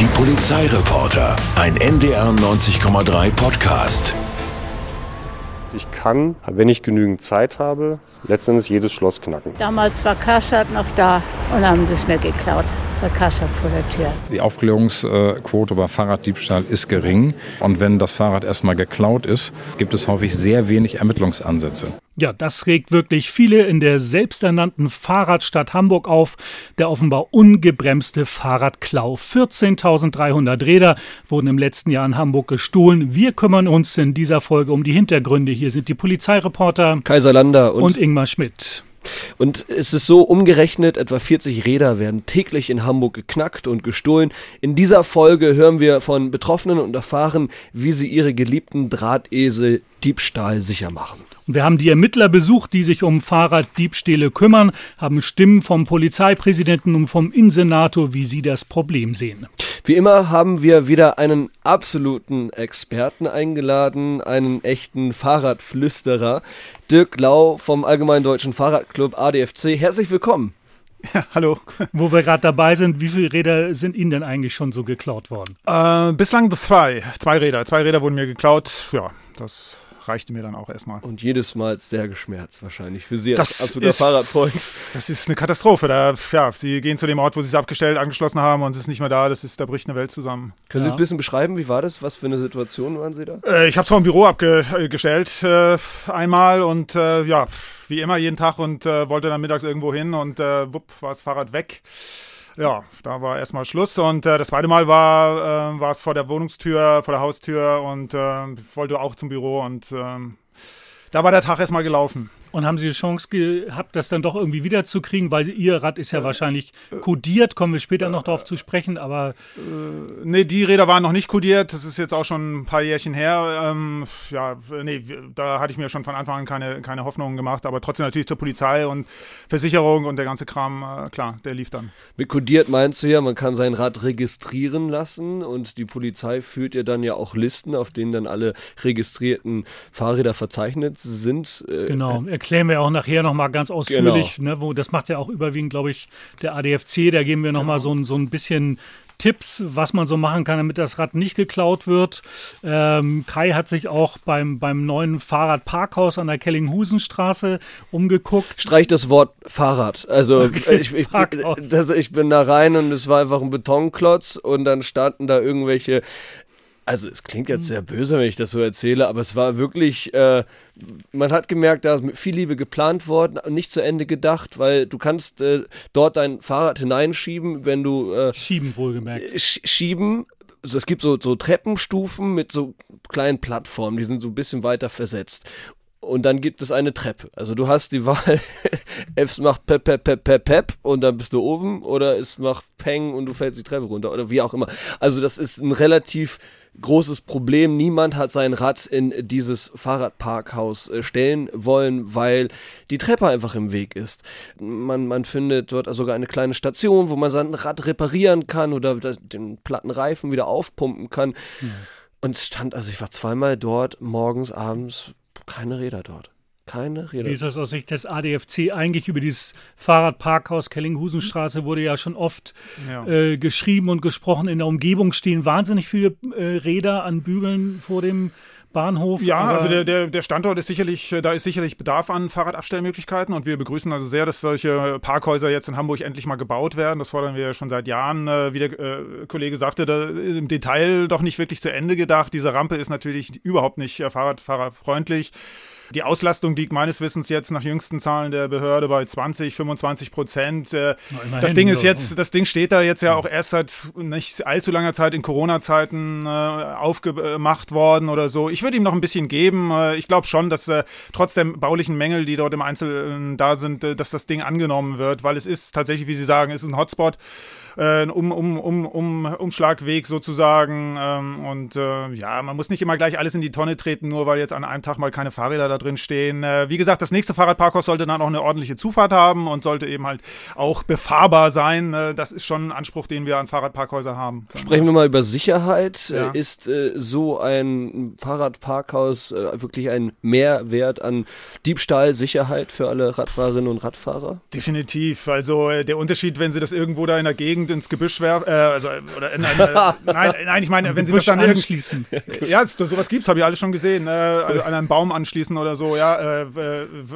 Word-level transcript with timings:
Die 0.00 0.06
Polizeireporter, 0.06 1.36
ein 1.56 1.76
NDR 1.76 2.30
90,3 2.30 3.32
Podcast. 3.32 4.14
Ich 5.74 5.90
kann, 5.90 6.36
wenn 6.46 6.70
ich 6.70 6.80
genügend 6.80 7.22
Zeit 7.22 7.58
habe, 7.58 7.98
letztendlich 8.26 8.70
jedes 8.70 8.94
Schloss 8.94 9.20
knacken. 9.20 9.52
Damals 9.58 10.02
war 10.06 10.14
Karstadt 10.14 10.72
noch 10.72 10.90
da 10.92 11.22
und 11.54 11.68
haben 11.68 11.84
sie 11.84 11.92
es 11.92 12.08
mir 12.08 12.16
geklaut. 12.16 12.64
War 13.00 13.08
Karstadt 13.08 13.48
vor 13.62 13.70
der 13.70 13.88
Tür. 13.88 14.12
Die 14.30 14.42
Aufklärungsquote 14.42 15.74
bei 15.74 15.88
Fahrraddiebstahl 15.88 16.64
ist 16.68 16.88
gering. 16.88 17.32
Und 17.58 17.80
wenn 17.80 17.98
das 17.98 18.12
Fahrrad 18.12 18.44
erstmal 18.44 18.76
geklaut 18.76 19.24
ist, 19.24 19.54
gibt 19.78 19.94
es 19.94 20.06
häufig 20.06 20.36
sehr 20.36 20.68
wenig 20.68 20.96
Ermittlungsansätze. 20.96 21.94
Ja, 22.16 22.34
das 22.34 22.66
regt 22.66 22.92
wirklich 22.92 23.30
viele 23.30 23.62
in 23.62 23.80
der 23.80 24.00
selbsternannten 24.00 24.90
Fahrradstadt 24.90 25.72
Hamburg 25.72 26.08
auf. 26.08 26.36
Der 26.76 26.90
offenbar 26.90 27.32
ungebremste 27.32 28.26
Fahrradklau. 28.26 29.14
14.300 29.14 30.66
Räder 30.66 30.96
wurden 31.26 31.46
im 31.46 31.56
letzten 31.56 31.90
Jahr 31.90 32.04
in 32.04 32.18
Hamburg 32.18 32.48
gestohlen. 32.48 33.14
Wir 33.14 33.32
kümmern 33.32 33.66
uns 33.66 33.96
in 33.96 34.12
dieser 34.12 34.42
Folge 34.42 34.72
um 34.72 34.84
die 34.84 34.92
Hintergründe. 34.92 35.52
Hier 35.52 35.70
sind 35.70 35.88
die 35.88 35.94
Polizeireporter 35.94 37.00
Kaiser 37.02 37.32
Lander 37.32 37.74
und, 37.74 37.82
und 37.82 37.96
Ingmar 37.96 38.26
Schmidt. 38.26 38.84
Und 39.38 39.66
es 39.68 39.92
ist 39.92 40.06
so 40.06 40.22
umgerechnet, 40.22 40.96
etwa 40.96 41.18
40 41.18 41.64
Räder 41.64 41.98
werden 41.98 42.26
täglich 42.26 42.70
in 42.70 42.84
Hamburg 42.84 43.14
geknackt 43.14 43.66
und 43.66 43.82
gestohlen. 43.82 44.32
In 44.60 44.74
dieser 44.74 45.04
Folge 45.04 45.54
hören 45.54 45.80
wir 45.80 46.00
von 46.00 46.30
Betroffenen 46.30 46.78
und 46.78 46.94
erfahren, 46.94 47.48
wie 47.72 47.92
sie 47.92 48.08
ihre 48.08 48.34
geliebten 48.34 48.90
Drahtesel 48.90 49.82
Diebstahl 50.00 50.60
sicher 50.60 50.90
machen. 50.90 51.20
Und 51.46 51.54
wir 51.54 51.64
haben 51.64 51.78
die 51.78 51.88
Ermittler 51.88 52.28
besucht, 52.28 52.72
die 52.72 52.82
sich 52.82 53.02
um 53.02 53.20
Fahrraddiebstähle 53.20 54.30
kümmern, 54.30 54.72
haben 54.98 55.20
Stimmen 55.20 55.62
vom 55.62 55.84
Polizeipräsidenten 55.84 56.94
und 56.94 57.06
vom 57.08 57.32
Innensenator, 57.32 58.14
wie 58.14 58.24
sie 58.24 58.42
das 58.42 58.64
Problem 58.64 59.14
sehen. 59.14 59.46
Wie 59.84 59.96
immer 59.96 60.30
haben 60.30 60.62
wir 60.62 60.88
wieder 60.88 61.18
einen 61.18 61.50
absoluten 61.64 62.50
Experten 62.50 63.26
eingeladen, 63.26 64.20
einen 64.20 64.62
echten 64.62 65.12
Fahrradflüsterer, 65.12 66.42
Dirk 66.90 67.18
Lau 67.18 67.56
vom 67.56 67.84
Allgemeinen 67.84 68.24
Deutschen 68.24 68.52
Fahrradclub 68.52 69.18
ADFC. 69.18 69.76
Herzlich 69.76 70.10
willkommen. 70.10 70.54
Ja, 71.14 71.26
hallo. 71.34 71.58
Wo 71.92 72.12
wir 72.12 72.22
gerade 72.22 72.42
dabei 72.42 72.74
sind, 72.74 73.00
wie 73.00 73.08
viele 73.08 73.32
Räder 73.32 73.74
sind 73.74 73.96
Ihnen 73.96 74.10
denn 74.10 74.22
eigentlich 74.22 74.54
schon 74.54 74.70
so 74.70 74.84
geklaut 74.84 75.30
worden? 75.30 75.56
Äh, 75.66 76.12
bislang 76.12 76.50
zwei. 76.50 77.02
Zwei 77.18 77.38
Räder. 77.38 77.64
Zwei 77.64 77.82
Räder 77.82 78.02
wurden 78.02 78.16
mir 78.16 78.26
geklaut. 78.26 78.70
Ja, 78.92 79.10
das 79.38 79.78
reichte 80.08 80.32
mir 80.32 80.42
dann 80.42 80.54
auch 80.54 80.68
erstmal. 80.68 81.00
Und 81.00 81.22
jedes 81.22 81.54
Mal 81.54 81.78
sehr 81.78 82.08
geschmerzt 82.08 82.62
wahrscheinlich 82.62 83.06
für 83.06 83.16
Sie 83.16 83.36
als 83.36 83.62
absoluter 83.62 83.92
Fahrradpoint. 83.92 84.70
Das 84.92 85.08
ist 85.08 85.28
eine 85.28 85.34
Katastrophe. 85.34 85.88
Da, 85.88 86.14
ja, 86.32 86.52
Sie 86.52 86.80
gehen 86.80 86.98
zu 86.98 87.06
dem 87.06 87.18
Ort, 87.18 87.36
wo 87.36 87.42
Sie 87.42 87.48
es 87.48 87.54
abgestellt, 87.54 87.98
angeschlossen 87.98 88.40
haben 88.40 88.62
und 88.62 88.74
es 88.74 88.80
ist 88.80 88.88
nicht 88.88 89.00
mehr 89.00 89.08
da. 89.08 89.28
Das 89.28 89.44
ist, 89.44 89.60
da 89.60 89.66
bricht 89.66 89.88
eine 89.88 89.96
Welt 89.96 90.10
zusammen. 90.10 90.52
Können 90.68 90.84
ja. 90.84 90.90
Sie 90.90 90.94
ein 90.94 90.96
bisschen 90.96 91.16
beschreiben, 91.16 91.56
wie 91.56 91.68
war 91.68 91.82
das? 91.82 92.02
Was 92.02 92.16
für 92.16 92.26
eine 92.26 92.38
Situation 92.38 92.98
waren 92.98 93.12
Sie 93.12 93.24
da? 93.24 93.38
Äh, 93.46 93.68
ich 93.68 93.76
habe 93.76 93.82
es 93.82 93.88
vor 93.88 94.00
dem 94.00 94.04
Büro 94.04 94.24
abgestellt 94.24 95.42
äh, 95.42 95.78
einmal 96.06 96.62
und 96.62 96.94
äh, 96.94 97.22
ja, 97.24 97.46
wie 97.88 98.00
immer 98.00 98.16
jeden 98.16 98.36
Tag 98.36 98.58
und 98.58 98.86
äh, 98.86 99.08
wollte 99.08 99.28
dann 99.28 99.40
mittags 99.40 99.64
irgendwo 99.64 99.92
hin 99.92 100.14
und 100.14 100.40
äh, 100.40 100.72
wupp, 100.72 100.90
war 101.00 101.10
das 101.10 101.22
Fahrrad 101.22 101.52
weg 101.52 101.82
ja, 102.60 102.84
da 103.02 103.22
war 103.22 103.38
erstmal 103.38 103.64
Schluss. 103.64 103.96
Und 103.98 104.26
äh, 104.26 104.38
das 104.38 104.48
zweite 104.48 104.68
Mal 104.68 104.86
war 104.86 105.80
äh, 105.80 105.90
es 105.90 106.00
vor 106.00 106.14
der 106.14 106.28
Wohnungstür, 106.28 107.02
vor 107.02 107.12
der 107.12 107.20
Haustür 107.20 107.82
und 107.82 108.14
äh, 108.14 108.18
wollte 108.76 109.00
auch 109.00 109.14
zum 109.14 109.28
Büro 109.28 109.62
und 109.62 109.90
ähm, 109.92 110.36
da 111.10 111.24
war 111.24 111.32
der 111.32 111.42
Tag 111.42 111.58
erstmal 111.58 111.82
gelaufen. 111.82 112.30
Und 112.52 112.66
haben 112.66 112.78
Sie 112.78 112.86
die 112.86 112.92
Chance 112.92 113.28
gehabt, 113.30 113.94
das 113.96 114.08
dann 114.08 114.22
doch 114.22 114.34
irgendwie 114.34 114.64
wiederzukriegen? 114.64 115.30
Weil 115.30 115.48
Ihr 115.48 115.82
Rad 115.82 115.98
ist 115.98 116.10
ja 116.10 116.20
äh, 116.20 116.24
wahrscheinlich 116.24 116.72
kodiert, 117.00 117.54
kommen 117.54 117.72
wir 117.72 117.80
später 117.80 118.08
noch 118.08 118.22
darauf 118.22 118.44
zu 118.44 118.56
sprechen, 118.56 118.98
aber. 118.98 119.34
Äh, 119.56 120.24
nee, 120.24 120.44
die 120.44 120.64
Räder 120.64 120.88
waren 120.88 121.02
noch 121.02 121.12
nicht 121.12 121.28
kodiert, 121.28 121.72
das 121.72 121.84
ist 121.84 121.98
jetzt 121.98 122.12
auch 122.12 122.24
schon 122.24 122.60
ein 122.60 122.64
paar 122.66 122.82
Jährchen 122.82 123.14
her. 123.14 123.62
Ähm, 123.64 124.04
ja, 124.30 124.56
nee, 124.82 125.04
da 125.34 125.60
hatte 125.60 125.72
ich 125.72 125.78
mir 125.78 125.88
schon 125.88 126.04
von 126.04 126.14
Anfang 126.14 126.40
an 126.40 126.44
keine, 126.46 126.80
keine 126.82 127.04
Hoffnungen 127.04 127.36
gemacht, 127.36 127.66
aber 127.66 127.80
trotzdem 127.80 128.06
natürlich 128.06 128.26
zur 128.26 128.38
Polizei 128.38 128.86
und 128.86 129.06
Versicherung 129.48 130.04
und 130.04 130.16
der 130.16 130.24
ganze 130.24 130.46
Kram, 130.46 130.82
äh, 130.82 131.10
klar, 131.10 131.36
der 131.44 131.54
lief 131.54 131.70
dann. 131.70 131.92
Mit 132.16 132.28
kodiert 132.28 132.68
meinst 132.68 133.02
du 133.02 133.08
ja, 133.08 133.20
man 133.20 133.34
kann 133.34 133.54
sein 133.54 133.74
Rad 133.74 134.02
registrieren 134.02 134.88
lassen 134.88 135.42
und 135.42 135.78
die 135.78 135.84
Polizei 135.84 136.42
führt 136.42 136.74
ja 136.74 136.82
dann 136.82 137.02
ja 137.02 137.14
auch 137.14 137.34
Listen, 137.34 137.74
auf 137.74 137.90
denen 137.90 138.12
dann 138.12 138.26
alle 138.26 138.54
registrierten 138.82 139.64
Fahrräder 139.92 140.34
verzeichnet 140.34 140.98
sind. 140.98 141.64
Äh, 141.68 141.86
genau, 141.86 142.24
erklären 142.40 142.70
wir 142.70 142.80
auch 142.80 142.90
nachher 142.90 143.22
nochmal 143.22 143.50
ganz 143.50 143.70
ausführlich. 143.70 144.36
Genau. 144.36 144.50
Ne, 144.50 144.60
wo, 144.60 144.72
das 144.72 144.92
macht 144.92 145.10
ja 145.10 145.18
auch 145.18 145.28
überwiegend, 145.28 145.70
glaube 145.70 145.90
ich, 145.90 146.08
der 146.40 146.56
ADFC. 146.56 147.12
Da 147.12 147.22
geben 147.22 147.44
wir 147.44 147.52
nochmal 147.52 147.78
genau. 147.78 147.96
so, 147.96 148.04
so 148.04 148.16
ein 148.16 148.30
bisschen 148.30 148.78
Tipps, 149.18 149.62
was 149.62 149.92
man 149.92 150.06
so 150.06 150.16
machen 150.16 150.44
kann, 150.44 150.56
damit 150.56 150.78
das 150.78 150.98
Rad 150.98 151.14
nicht 151.14 151.36
geklaut 151.36 151.86
wird. 151.86 152.22
Ähm, 152.64 153.24
Kai 153.26 153.50
hat 153.50 153.68
sich 153.68 153.88
auch 153.88 154.16
beim, 154.16 154.58
beim 154.58 154.86
neuen 154.86 155.20
Fahrradparkhaus 155.20 156.16
an 156.16 156.28
der 156.28 156.38
Kellinghusenstraße 156.38 157.58
umgeguckt. 157.90 158.54
Streich 158.56 158.86
das 158.86 159.10
Wort 159.10 159.34
Fahrrad. 159.46 160.08
Also 160.08 160.40
okay, 160.44 160.76
ich, 160.76 160.94
ich, 160.94 161.08
das, 161.08 161.90
ich 161.90 162.12
bin 162.12 162.30
da 162.30 162.40
rein 162.40 162.74
und 162.74 162.90
es 162.90 163.06
war 163.08 163.20
einfach 163.20 163.42
ein 163.42 163.50
Betonklotz 163.50 164.36
und 164.36 164.64
dann 164.64 164.82
standen 164.82 165.26
da 165.26 165.38
irgendwelche 165.38 166.00
also 166.90 167.08
es 167.08 167.22
klingt 167.22 167.48
jetzt 167.48 167.66
sehr 167.66 167.82
böse, 167.82 168.18
wenn 168.18 168.26
ich 168.26 168.34
das 168.34 168.50
so 168.50 168.60
erzähle, 168.60 169.06
aber 169.06 169.20
es 169.20 169.36
war 169.36 169.56
wirklich, 169.56 170.12
äh, 170.12 170.42
man 171.12 171.30
hat 171.30 171.46
gemerkt, 171.46 171.84
da 171.84 171.94
ist 171.94 172.02
mit 172.02 172.18
viel 172.18 172.34
Liebe 172.34 172.56
geplant 172.56 173.06
worden 173.06 173.38
und 173.38 173.54
nicht 173.54 173.70
zu 173.70 173.80
Ende 173.80 174.06
gedacht, 174.06 174.58
weil 174.58 174.86
du 174.86 174.98
kannst 174.98 175.40
äh, 175.40 175.62
dort 175.92 176.16
dein 176.16 176.40
Fahrrad 176.40 176.80
hineinschieben, 176.80 177.64
wenn 177.64 177.84
du... 177.84 178.12
Äh, 178.12 178.34
schieben 178.34 178.74
wohlgemerkt. 178.76 179.40
Sch 179.40 179.60
schieben, 179.62 180.26
also 180.64 180.78
es 180.78 180.84
gibt 180.84 181.02
so, 181.02 181.16
so 181.20 181.36
Treppenstufen 181.36 182.34
mit 182.34 182.50
so 182.50 182.74
kleinen 183.08 183.38
Plattformen, 183.38 183.96
die 183.96 184.02
sind 184.02 184.20
so 184.20 184.26
ein 184.26 184.34
bisschen 184.34 184.64
weiter 184.64 184.88
versetzt. 184.88 185.48
Und 186.00 186.22
dann 186.22 186.40
gibt 186.40 186.62
es 186.62 186.72
eine 186.72 186.94
Treppe. 186.94 187.30
Also 187.36 187.54
du 187.54 187.68
hast 187.68 187.92
die 187.92 188.06
Wahl, 188.06 188.40
es 189.14 189.38
macht 189.38 189.66
pep, 189.66 189.84
pep, 189.84 190.04
pep, 190.04 190.24
pep, 190.24 190.44
pep 190.44 190.72
und 190.82 191.02
dann 191.02 191.18
bist 191.18 191.32
du 191.32 191.42
oben 191.42 191.82
oder 191.82 192.18
es 192.18 192.38
macht 192.38 192.64
peng 192.78 193.14
und 193.14 193.26
du 193.26 193.34
fällst 193.34 193.58
die 193.58 193.62
Treppe 193.62 193.84
runter 193.84 194.10
oder 194.10 194.30
wie 194.30 194.40
auch 194.40 194.54
immer. 194.54 194.66
Also 194.98 195.20
das 195.20 195.36
ist 195.38 195.58
ein 195.58 195.72
relativ 195.72 196.38
großes 196.80 197.20
Problem. 197.20 197.76
Niemand 197.76 198.16
hat 198.16 198.30
sein 198.30 198.54
Rad 198.54 198.86
in 198.86 199.12
dieses 199.26 199.72
Fahrradparkhaus 199.74 200.88
äh, 200.88 201.02
stellen 201.02 201.50
wollen, 201.52 202.14
weil 202.14 202.48
die 202.90 202.98
Treppe 202.98 203.26
einfach 203.26 203.54
im 203.54 203.72
Weg 203.72 203.96
ist. 203.96 204.22
Man, 204.58 205.06
man 205.06 205.24
findet 205.24 205.72
dort 205.72 205.92
sogar 205.94 206.14
eine 206.14 206.26
kleine 206.26 206.54
Station, 206.54 207.10
wo 207.10 207.16
man 207.16 207.30
sein 207.30 207.52
Rad 207.54 207.86
reparieren 207.86 208.46
kann 208.46 208.72
oder 208.72 208.94
den 208.96 209.58
platten 209.58 209.90
Reifen 209.90 210.32
wieder 210.32 210.46
aufpumpen 210.46 211.10
kann. 211.10 211.30
Mhm. 211.60 211.72
Und 212.22 212.36
es 212.36 212.46
stand, 212.46 212.74
also 212.74 212.90
ich 212.90 213.00
war 213.00 213.10
zweimal 213.10 213.56
dort, 213.56 214.00
morgens, 214.00 214.52
abends, 214.52 215.14
keine 215.50 215.78
Räder 215.78 216.02
dort 216.02 216.30
keine 216.70 217.12
Rede. 217.12 217.28
Wie 217.28 217.32
ist 217.32 217.42
das 217.42 217.56
aus 217.56 217.70
Sicht 217.70 217.90
des 217.90 218.06
ADFC? 218.06 218.70
Eigentlich 218.72 219.08
über 219.08 219.18
dieses 219.18 219.54
Fahrradparkhaus 219.74 220.70
Kellinghusenstraße 220.70 221.64
wurde 221.64 221.82
ja 221.82 221.96
schon 221.96 222.14
oft 222.14 222.54
ja. 222.88 223.04
Äh, 223.08 223.38
geschrieben 223.38 223.88
und 223.88 224.02
gesprochen. 224.02 224.46
In 224.46 224.58
der 224.58 224.68
Umgebung 224.68 225.12
stehen 225.12 225.44
wahnsinnig 225.44 225.88
viele 225.88 226.14
äh, 226.36 226.58
Räder 226.58 227.02
an 227.02 227.22
Bügeln 227.22 227.80
vor 227.80 228.02
dem 228.02 228.30
Bahnhof. 228.72 229.22
Ja, 229.22 229.40
also 229.40 229.68
der, 229.68 229.84
der, 229.84 230.06
der 230.06 230.22
Standort 230.22 230.58
ist 230.58 230.68
sicherlich, 230.68 231.12
äh, 231.12 231.22
da 231.22 231.32
ist 231.32 231.42
sicherlich 231.42 231.76
Bedarf 231.76 232.08
an 232.10 232.30
Fahrradabstellmöglichkeiten 232.30 233.34
und 233.34 233.46
wir 233.46 233.56
begrüßen 233.56 233.92
also 233.92 234.06
sehr, 234.06 234.26
dass 234.26 234.40
solche 234.40 234.98
Parkhäuser 235.00 235.50
jetzt 235.50 235.68
in 235.68 235.76
Hamburg 235.76 236.00
endlich 236.02 236.26
mal 236.26 236.36
gebaut 236.36 236.76
werden. 236.76 236.98
Das 237.00 237.10
fordern 237.10 237.34
wir 237.34 237.42
ja 237.42 237.54
schon 237.54 237.68
seit 237.68 237.88
Jahren. 237.88 238.28
Äh, 238.28 238.54
wie 238.54 238.58
der 238.60 238.78
äh, 238.78 239.26
Kollege 239.26 239.56
sagte, 239.56 239.86
da 239.86 240.08
im 240.08 240.46
Detail 240.48 241.08
doch 241.08 241.22
nicht 241.22 241.38
wirklich 241.38 241.60
zu 241.60 241.72
Ende 241.72 241.96
gedacht. 241.96 242.32
Diese 242.32 242.54
Rampe 242.54 242.76
ist 242.76 242.90
natürlich 242.90 243.44
überhaupt 243.44 243.78
nicht 243.78 244.04
Fahrradfahrerfreundlich. 244.08 245.32
Die 245.94 246.02
Auslastung 246.02 246.54
liegt 246.54 246.72
meines 246.72 247.00
Wissens 247.00 247.28
jetzt 247.28 247.50
nach 247.50 247.62
jüngsten 247.62 247.98
Zahlen 247.98 248.30
der 248.30 248.46
Behörde 248.48 248.88
bei 248.88 249.04
20, 249.04 249.54
25 249.54 250.12
Prozent. 250.12 250.72
Äh, 250.72 250.94
das 251.40 251.54
Ding 251.54 251.68
ist 251.68 251.82
jetzt, 251.82 252.18
das 252.18 252.30
Ding 252.30 252.44
steht 252.44 252.70
da 252.72 252.80
jetzt 252.80 253.02
ja 253.02 253.14
auch 253.14 253.26
erst 253.26 253.50
seit 253.50 253.72
nicht 253.96 254.46
allzu 254.46 254.70
langer 254.70 254.92
Zeit 254.92 255.14
in 255.14 255.22
Corona-Zeiten 255.22 256.26
äh, 256.26 256.28
aufgemacht 256.28 257.72
worden 257.72 258.08
oder 258.08 258.28
so. 258.28 258.48
Ich 258.48 258.62
würde 258.62 258.76
ihm 258.76 258.84
noch 258.84 258.92
ein 258.92 259.00
bisschen 259.00 259.26
geben. 259.26 259.70
Äh, 259.72 259.96
ich 259.96 260.06
glaube 260.06 260.26
schon, 260.26 260.48
dass 260.48 260.68
äh, 260.68 260.84
trotz 261.12 261.34
der 261.34 261.44
baulichen 261.44 261.96
Mängel, 261.96 262.24
die 262.24 262.36
dort 262.36 262.54
im 262.54 262.62
Einzelnen 262.62 263.36
da 263.36 263.56
sind, 263.56 263.82
äh, 263.82 263.96
dass 263.96 264.10
das 264.10 264.26
Ding 264.26 264.42
angenommen 264.42 264.98
wird, 264.98 265.24
weil 265.24 265.36
es 265.36 265.46
ist 265.46 265.72
tatsächlich, 265.72 266.06
wie 266.06 266.14
Sie 266.14 266.24
sagen, 266.24 266.52
es 266.52 266.62
ist 266.62 266.68
ein 266.68 266.76
Hotspot 266.76 267.18
äh, 267.76 268.06
um, 268.06 268.32
um, 268.32 268.58
um, 268.58 268.86
um, 268.86 269.26
Umschlagweg 269.26 270.06
sozusagen. 270.06 270.96
Ähm, 270.98 271.44
und 271.44 271.76
äh, 271.76 272.12
ja, 272.12 272.42
man 272.42 272.56
muss 272.56 272.70
nicht 272.70 272.82
immer 272.82 272.96
gleich 272.96 273.18
alles 273.18 273.34
in 273.34 273.40
die 273.40 273.52
Tonne 273.52 273.76
treten, 273.76 274.08
nur 274.08 274.26
weil 274.26 274.38
jetzt 274.38 274.52
an 274.52 274.64
einem 274.64 274.82
Tag 274.82 274.98
mal 274.98 275.10
keine 275.10 275.30
Fahrräder 275.30 275.68
da 275.68 275.78
drin 275.78 275.96
stehen. 275.96 276.42
Äh, 276.42 276.68
wie 276.68 276.78
gesagt, 276.78 277.02
das 277.02 277.10
nächste 277.10 277.34
Fahrradparkhaus 277.34 277.86
sollte 277.86 278.06
dann 278.06 278.20
auch 278.20 278.26
eine 278.26 278.42
ordentliche 278.42 278.76
Zufahrt 278.76 279.12
haben 279.12 279.48
und 279.48 279.62
sollte 279.62 279.86
eben 279.86 280.06
halt 280.06 280.20
auch 280.54 280.82
befahrbar 280.82 281.50
sein. 281.50 281.94
Äh, 281.94 282.14
das 282.14 282.32
ist 282.32 282.44
schon 282.44 282.68
ein 282.68 282.72
Anspruch, 282.72 283.06
den 283.06 283.26
wir 283.26 283.38
an 283.38 283.46
Fahrradparkhäuser 283.46 284.16
haben. 284.16 284.48
Sprechen 284.54 284.84
wir 284.84 284.92
mal 284.92 285.06
über 285.06 285.22
Sicherheit. 285.22 286.10
Ja. 286.10 286.30
Ist 286.30 286.68
äh, 286.68 286.92
so 286.94 287.38
ein 287.38 288.14
Fahrradparkhaus 288.18 289.32
äh, 289.32 289.60
wirklich 289.60 289.90
ein 289.90 290.12
Mehrwert 290.22 291.02
an 291.02 291.26
Diebstahl, 291.66 292.14
Sicherheit 292.14 292.72
für 292.72 292.88
alle 292.88 293.16
Radfahrerinnen 293.18 293.68
und 293.68 293.84
Radfahrer? 293.84 294.40
Definitiv. 294.52 295.28
Also 295.28 295.70
äh, 295.70 295.84
der 295.84 295.98
Unterschied, 295.98 296.38
wenn 296.38 296.52
Sie 296.52 296.60
das 296.60 296.72
irgendwo 296.72 297.06
da 297.06 297.18
in 297.18 297.24
der 297.24 297.34
Gegend 297.34 297.59
ins 297.68 297.88
Gebüsch 297.88 298.20
werfen, 298.20 298.48
äh, 298.48 298.52
also, 298.52 298.88
oder 299.16 299.32
in 299.32 299.44
eine, 299.44 299.96
nein, 300.04 300.34
nein, 300.44 300.62
ich 300.62 300.68
meine, 300.68 300.94
wenn 300.96 301.06
Sie 301.06 301.12
das 301.12 301.24
dann 301.24 301.40
anschließen. 301.40 302.06
ja, 302.46 302.64
sowas 302.64 303.08
gibt's, 303.08 303.28
habe 303.28 303.40
ich 303.40 303.44
alles 303.44 303.58
schon 303.58 303.72
gesehen. 303.72 304.06
Äh, 304.06 304.10
an 304.10 304.74
einen 304.74 304.88
Baum 304.88 305.12
anschließen 305.12 305.56
oder 305.56 305.76
so, 305.76 305.96
ja, 305.96 306.42
äh, 306.42 306.46